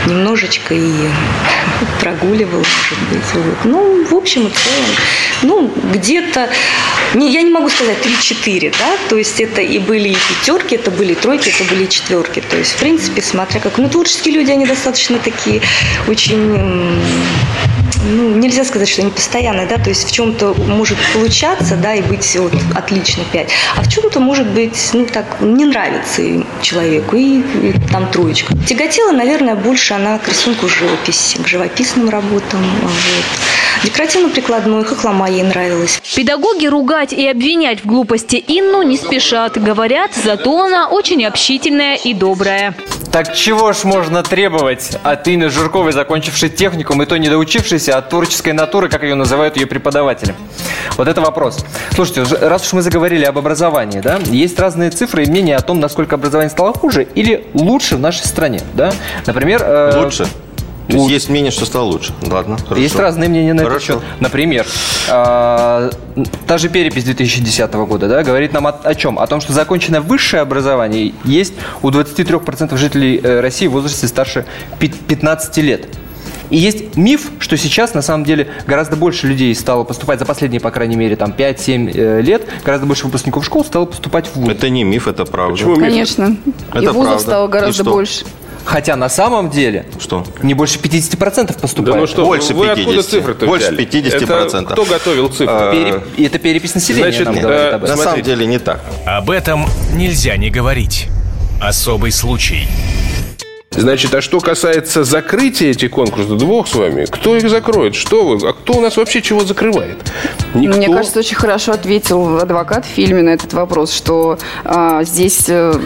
немножечко 0.07 0.75
и 0.75 1.09
прогуливала. 2.01 2.65
Вот. 3.35 3.57
Ну, 3.65 4.05
в 4.05 4.15
общем 4.15 4.47
и 4.47 4.51
целом, 4.51 4.91
ну, 5.43 5.73
где-то, 5.93 6.49
не, 7.15 7.33
я 7.33 7.43
не 7.43 7.51
могу 7.51 7.69
сказать 7.69 7.97
3-4, 8.03 8.75
да, 8.79 8.97
то 9.09 9.17
есть 9.17 9.41
это 9.41 9.61
и 9.61 9.79
были 9.79 10.11
и 10.11 10.17
пятерки, 10.17 10.77
это 10.77 10.91
были 10.91 11.13
и 11.13 11.15
тройки, 11.15 11.49
это 11.49 11.65
были 11.65 11.85
и 11.85 11.89
четверки. 11.89 12.43
То 12.49 12.57
есть, 12.57 12.73
в 12.73 12.77
принципе, 12.79 13.23
смотря 13.23 13.61
как, 13.61 13.79
ну, 13.79 13.89
творческие 13.89 14.35
люди, 14.35 14.51
они 14.51 14.67
достаточно 14.67 15.19
такие 15.19 15.63
очень 16.09 17.03
ну, 18.07 18.37
нельзя 18.37 18.65
сказать, 18.65 18.89
что 18.89 19.03
они 19.03 19.11
постоянные, 19.11 19.67
да, 19.67 19.79
то 19.79 19.91
есть 19.91 20.09
в 20.09 20.13
чем-то 20.13 20.55
может 20.67 20.99
получаться, 21.13 21.77
да, 21.77 21.95
и 21.95 22.03
быть 22.03 22.37
вот 22.37 22.53
отлично 22.75 23.25
5, 23.33 23.51
а 23.77 23.83
в 23.83 23.89
чем-то 23.89 24.21
может 24.21 24.47
быть, 24.49 24.91
ну, 24.93 25.07
так, 25.07 25.41
не 25.41 25.65
нравится 25.65 26.23
человеку, 26.63 27.17
и, 27.17 27.41
и 27.41 27.75
там 27.91 28.11
троечка. 28.11 28.55
Тяготела, 28.67 29.13
наверное, 29.13 29.55
больше 29.55 29.95
она 29.95 30.19
к 30.19 30.29
рисунку 30.29 30.69
живописи, 30.69 31.39
к 31.43 31.47
живописным 31.47 32.09
работам, 32.09 32.61
вот. 32.83 33.25
Декоративно-прикладной, 33.85 34.85
хохлома 34.85 35.29
ей 35.29 35.43
нравилась. 35.43 36.01
Педагоги 36.15 36.67
ругать 36.67 37.13
и 37.13 37.29
обвинять 37.29 37.85
в 37.85 37.87
глупости 37.87 38.43
Инну 38.47 38.83
не 38.83 38.97
спешат. 38.97 39.63
Говорят, 39.63 40.13
зато 40.15 40.65
она 40.65 40.89
очень 40.89 41.25
общительная 41.25 41.97
и 41.97 42.15
добрая. 42.15 42.75
Так 43.13 43.35
чего 43.35 43.73
ж 43.73 43.85
можно 43.85 44.23
требовать 44.23 44.99
от 45.03 45.29
Инны 45.29 45.51
Жирковой, 45.51 45.93
закончившей 45.93 46.51
техникум, 46.51 47.03
и 47.03 47.07
то 47.07 47.17
не 47.17 47.29
доучившейся 47.29 47.96
от 47.99 48.09
творческой 48.09 48.53
натуры, 48.53 48.89
как 48.89 49.03
ее 49.03 49.15
называют 49.15 49.57
ее 49.57 49.67
преподаватели? 49.67 50.35
Вот 50.97 51.09
это 51.09 51.21
вопрос. 51.21 51.65
Слушайте, 51.91 52.23
раз 52.47 52.67
уж 52.67 52.73
мы 52.73 52.83
заговорили 52.83 53.25
об 53.25 53.39
образовании, 53.39 54.01
да, 54.01 54.19
есть 54.27 54.59
разные 54.59 54.91
цифры 54.91 55.25
и 55.25 55.31
мнения 55.31 55.57
о 55.57 55.61
том, 55.61 55.81
насколько 55.81 56.15
образование 56.15 56.51
стало 56.51 56.73
хуже 56.73 57.07
или 57.15 57.47
лучше 57.55 57.97
в 57.97 58.01
нашей 58.01 58.27
стране, 58.27 58.61
да? 58.75 58.93
Например... 59.27 59.63
Э, 59.65 60.03
лучше. 60.03 60.27
То 60.89 60.97
есть, 60.97 61.11
есть 61.11 61.29
мнение, 61.29 61.51
что 61.51 61.67
стало 61.67 61.85
лучше. 61.85 62.13
Ладно, 62.23 62.57
хорошо. 62.59 62.81
Есть 62.81 62.97
разные 62.97 63.29
мнения 63.29 63.55
на 63.55 63.65
хорошо. 63.65 63.95
этот 63.95 64.05
счет. 64.05 64.21
Например, 64.21 64.67
э, 65.09 65.91
та 66.47 66.59
же 66.59 66.69
перепись 66.69 67.05
2010 67.05 67.75
года 67.75 68.09
да, 68.09 68.23
говорит 68.23 68.53
нам 68.53 68.69
о, 68.69 68.71
о 68.71 68.95
чем? 68.95 69.19
О 69.19 69.27
том, 69.27 69.41
что 69.41 69.53
законченное 69.53 70.01
высшее 70.01 70.43
образование 70.43 71.13
есть 71.25 71.55
у 71.83 71.91
23% 71.91 72.77
жителей 72.77 73.21
э, 73.21 73.41
России 73.41 73.67
в 73.67 73.73
возрасте 73.73 74.07
старше 74.07 74.47
15 74.79 75.57
лет. 75.59 75.89
И 76.51 76.57
есть 76.57 76.97
миф, 76.97 77.31
что 77.41 77.57
сейчас 77.57 77.95
на 77.95 78.03
самом 78.03 78.25
деле 78.25 78.49
гораздо 78.67 78.97
больше 78.97 79.27
людей 79.27 79.55
стало 79.55 79.85
поступать 79.85 80.19
за 80.19 80.27
последние, 80.27 80.61
по 80.61 80.71
крайней 80.71 80.97
мере, 80.97 81.17
там 81.17 81.33
5-7 81.37 81.93
э, 81.93 82.21
лет, 82.23 82.47
гораздо 82.65 82.87
больше 82.87 83.05
выпускников 83.05 83.45
школ 83.45 83.65
стало 83.65 83.87
поступать 83.87 84.27
в 84.27 84.37
ВУЗ. 84.37 84.51
Это 84.51 84.71
не 84.71 84.85
миф, 84.85 85.09
это 85.09 85.25
правда. 85.25 85.55
Почему 85.55 85.77
миф? 85.77 85.81
Конечно. 85.81 86.37
Это 86.73 86.85
и 86.85 86.87
вузов 86.89 87.05
правда. 87.05 87.23
стало 87.23 87.49
гораздо 87.49 87.85
больше. 87.85 88.25
Хотя 88.67 88.97
на 88.97 89.09
самом 89.09 89.49
деле 89.49 89.87
что? 90.01 90.25
не 90.43 90.53
больше 90.53 90.81
50% 90.81 91.61
поступает. 91.61 91.95
Да 91.95 92.01
ну 92.01 92.07
что, 92.09 92.27
больше 92.27 92.53
вы 92.53 92.67
50. 92.67 92.79
откуда 92.79 93.03
цифры-то 93.03 93.47
Больше 93.47 93.73
50%. 93.73 94.63
Это 94.63 94.65
кто 94.65 94.85
готовил 94.85 95.29
цифры? 95.29 95.47
А, 95.49 95.73
Переп... 95.73 96.03
Это 96.19 96.39
перепись 96.41 96.75
населения 96.75 97.13
Значит, 97.13 97.27
нам 97.27 97.39
говорит 97.39 97.75
об 97.75 97.85
этом. 97.85 97.97
На 97.97 98.03
самом 98.03 98.23
деле 98.23 98.45
не 98.45 98.59
так. 98.59 98.81
Об 99.07 99.31
этом 99.31 99.67
нельзя 99.95 100.37
не 100.37 100.51
говорить. 100.51 101.07
Особый 101.61 102.11
случай. 102.11 102.67
Значит, 103.77 104.15
а 104.15 104.21
что 104.21 104.41
касается 104.41 105.05
закрытия 105.05 105.71
этих 105.71 105.91
конкурсов, 105.91 106.39
двух 106.39 106.67
с 106.69 106.75
вами, 106.75 107.05
кто 107.05 107.37
их 107.37 107.49
закроет? 107.49 107.95
Что 107.95 108.27
вы? 108.27 108.49
А 108.49 108.53
кто 108.53 108.75
у 108.75 108.81
нас 108.81 108.97
вообще 108.97 109.21
чего 109.23 109.45
закрывает? 109.45 109.99
Никто? 110.55 110.77
Мне 110.77 110.89
кажется, 110.89 111.19
очень 111.19 111.37
хорошо 111.37 111.73
ответил 111.73 112.39
адвокат 112.39 112.85
в 112.85 112.89
фильме 112.89 113.23
на 113.23 113.31
этот 113.31 113.53
вопрос, 113.53 113.93
что 113.93 114.39
а, 114.65 115.05
здесь 115.05 115.47
а, 115.49 115.79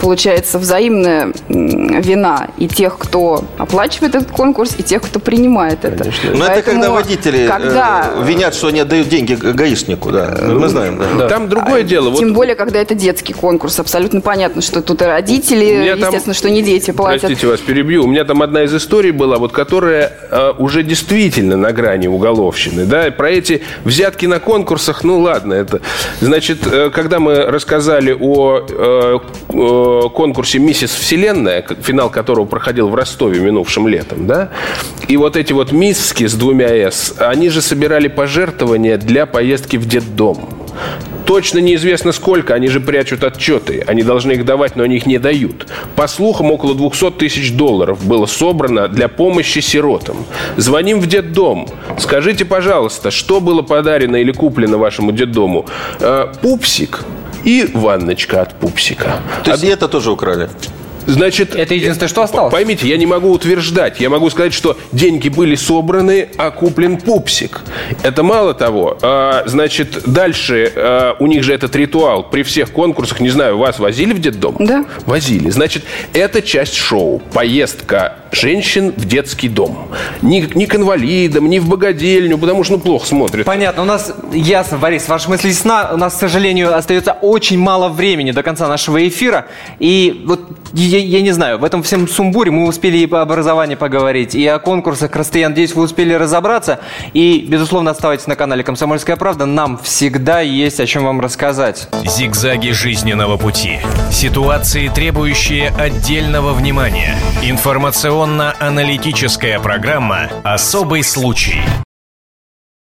получается 0.00 0.58
взаимная 0.58 1.32
вина 1.48 2.48
и 2.58 2.68
тех, 2.68 2.98
кто 2.98 3.44
оплачивает 3.58 4.14
этот 4.14 4.30
конкурс, 4.30 4.74
и 4.76 4.82
тех, 4.82 5.02
кто 5.02 5.18
принимает 5.18 5.84
это. 5.84 6.04
Конечно. 6.04 6.34
Но 6.34 6.44
это 6.46 6.62
когда 6.62 6.90
водители 6.90 7.46
когда... 7.46 8.10
Э, 8.14 8.24
винят, 8.24 8.54
что 8.54 8.68
они 8.68 8.80
отдают 8.80 9.08
деньги 9.08 9.34
гаишнику, 9.34 10.10
да. 10.10 10.36
Мы 10.42 10.68
знаем, 10.68 10.98
да. 10.98 11.06
да. 11.18 11.28
Там 11.28 11.48
другое 11.48 11.80
а, 11.80 11.84
дело. 11.84 12.14
Тем 12.16 12.28
вот... 12.28 12.34
более, 12.34 12.54
когда 12.54 12.78
это 12.78 12.94
детский 12.94 13.32
конкурс. 13.32 13.78
Абсолютно 13.78 14.20
понятно, 14.20 14.62
что 14.62 14.82
тут 14.82 15.02
и 15.02 15.04
родители, 15.04 15.64
естественно, 15.64 16.20
там... 16.20 16.34
что 16.34 16.50
не 16.50 16.62
дети 16.62 16.90
платят 16.90 17.29
простите 17.30 17.46
вас, 17.46 17.60
перебью. 17.60 18.02
У 18.04 18.06
меня 18.08 18.24
там 18.24 18.42
одна 18.42 18.64
из 18.64 18.74
историй 18.74 19.12
была, 19.12 19.38
вот 19.38 19.52
которая 19.52 20.12
э, 20.30 20.52
уже 20.58 20.82
действительно 20.82 21.56
на 21.56 21.70
грани 21.70 22.08
уголовщины. 22.08 22.86
Да? 22.86 23.08
Про 23.12 23.30
эти 23.30 23.62
взятки 23.84 24.26
на 24.26 24.40
конкурсах, 24.40 25.04
ну 25.04 25.20
ладно, 25.20 25.54
это... 25.54 25.80
Значит, 26.20 26.58
э, 26.66 26.90
когда 26.90 27.20
мы 27.20 27.42
рассказали 27.42 28.16
о 28.18 28.66
э, 28.68 29.18
э, 29.48 30.08
конкурсе 30.12 30.58
«Миссис 30.58 30.90
Вселенная», 30.90 31.64
финал 31.82 32.10
которого 32.10 32.46
проходил 32.46 32.88
в 32.88 32.96
Ростове 32.96 33.38
минувшим 33.38 33.86
летом, 33.86 34.26
да, 34.26 34.48
и 35.06 35.16
вот 35.16 35.36
эти 35.36 35.52
вот 35.52 35.70
мисски 35.70 36.26
с 36.26 36.34
двумя 36.34 36.66
«С», 36.68 37.14
они 37.18 37.48
же 37.48 37.62
собирали 37.62 38.08
пожертвования 38.08 38.96
для 38.96 39.26
поездки 39.26 39.76
в 39.76 39.86
детдом. 39.86 40.48
Точно 41.30 41.60
неизвестно 41.60 42.10
сколько, 42.10 42.54
они 42.54 42.66
же 42.66 42.80
прячут 42.80 43.22
отчеты. 43.22 43.84
Они 43.86 44.02
должны 44.02 44.32
их 44.32 44.44
давать, 44.44 44.74
но 44.74 44.82
они 44.82 44.96
их 44.96 45.06
не 45.06 45.18
дают. 45.18 45.68
По 45.94 46.08
слухам, 46.08 46.50
около 46.50 46.74
200 46.74 47.12
тысяч 47.12 47.52
долларов 47.52 48.04
было 48.04 48.26
собрано 48.26 48.88
для 48.88 49.06
помощи 49.06 49.60
сиротам. 49.60 50.26
Звоним 50.56 50.98
в 50.98 51.06
детдом. 51.06 51.68
Скажите, 52.00 52.44
пожалуйста, 52.44 53.12
что 53.12 53.40
было 53.40 53.62
подарено 53.62 54.16
или 54.16 54.32
куплено 54.32 54.76
вашему 54.76 55.12
детдому? 55.12 55.66
Э, 56.00 56.32
пупсик 56.42 57.04
и 57.44 57.70
ванночка 57.74 58.42
от 58.42 58.58
пупсика. 58.58 59.20
То 59.44 59.52
есть 59.52 59.62
а... 59.62 59.68
это 59.68 59.86
тоже 59.86 60.10
украли? 60.10 60.50
Значит, 61.06 61.54
это 61.54 61.74
единственное, 61.74 62.08
что 62.08 62.22
осталось. 62.22 62.52
Поймите, 62.52 62.88
я 62.88 62.96
не 62.96 63.06
могу 63.06 63.30
утверждать. 63.30 64.00
Я 64.00 64.10
могу 64.10 64.30
сказать, 64.30 64.52
что 64.52 64.76
деньги 64.92 65.28
были 65.28 65.54
собраны, 65.54 66.28
а 66.36 66.50
куплен 66.50 66.98
пупсик. 66.98 67.62
Это 68.02 68.22
мало 68.22 68.54
того. 68.54 68.98
А, 69.02 69.44
значит, 69.46 70.02
дальше 70.06 70.72
а, 70.76 71.16
у 71.18 71.26
них 71.26 71.42
же 71.42 71.52
этот 71.52 71.74
ритуал 71.76 72.24
при 72.24 72.42
всех 72.42 72.72
конкурсах. 72.72 73.20
Не 73.20 73.30
знаю, 73.30 73.58
вас 73.58 73.78
возили 73.78 74.12
в 74.12 74.20
детдом? 74.20 74.56
Да. 74.58 74.84
Возили. 75.06 75.50
Значит, 75.50 75.84
это 76.12 76.42
часть 76.42 76.74
шоу. 76.74 77.22
Поездка 77.32 78.16
женщин 78.32 78.92
в 78.96 79.04
детский 79.06 79.48
дом. 79.48 79.88
Ни, 80.22 80.48
ни 80.54 80.66
к 80.66 80.74
инвалидам, 80.74 81.48
ни 81.48 81.58
в 81.58 81.68
богадельню, 81.68 82.38
потому 82.38 82.64
что 82.64 82.74
ну, 82.74 82.78
плохо 82.80 83.06
смотрят. 83.06 83.46
Понятно. 83.46 83.82
У 83.82 83.86
нас 83.86 84.14
ясно, 84.32 84.78
Борис, 84.78 85.08
ваша 85.08 85.28
мысль 85.28 85.48
ясна. 85.48 85.90
У 85.92 85.96
нас, 85.96 86.14
к 86.14 86.18
сожалению, 86.18 86.76
остается 86.76 87.12
очень 87.12 87.58
мало 87.58 87.88
времени 87.88 88.30
до 88.30 88.42
конца 88.42 88.68
нашего 88.68 89.06
эфира. 89.06 89.46
И 89.78 90.22
вот 90.26 90.40
я, 90.72 90.98
я 90.98 91.22
не 91.22 91.32
знаю, 91.32 91.58
в 91.58 91.64
этом 91.64 91.82
всем 91.82 92.06
сумбуре 92.08 92.50
мы 92.50 92.66
успели 92.66 92.98
и 92.98 93.06
по 93.06 93.22
образованию 93.22 93.78
поговорить, 93.78 94.34
и 94.34 94.46
о 94.46 94.58
конкурсах. 94.58 95.10
Просто 95.10 95.38
я 95.38 95.48
надеюсь, 95.48 95.74
вы 95.74 95.82
успели 95.82 96.12
разобраться. 96.14 96.80
И, 97.12 97.44
безусловно, 97.48 97.90
оставайтесь 97.90 98.26
на 98.26 98.36
канале 98.36 98.62
«Комсомольская 98.62 99.16
правда». 99.16 99.46
Нам 99.46 99.78
всегда 99.78 100.40
есть 100.40 100.80
о 100.80 100.86
чем 100.86 101.04
вам 101.04 101.20
рассказать. 101.20 101.88
Зигзаги 102.04 102.70
жизненного 102.70 103.36
пути. 103.36 103.78
Ситуации, 104.10 104.88
требующие 104.88 105.70
отдельного 105.70 106.52
внимания. 106.52 107.16
Информационно-аналитическая 107.42 109.58
программа 109.60 110.30
«Особый 110.44 111.02
случай». 111.02 111.62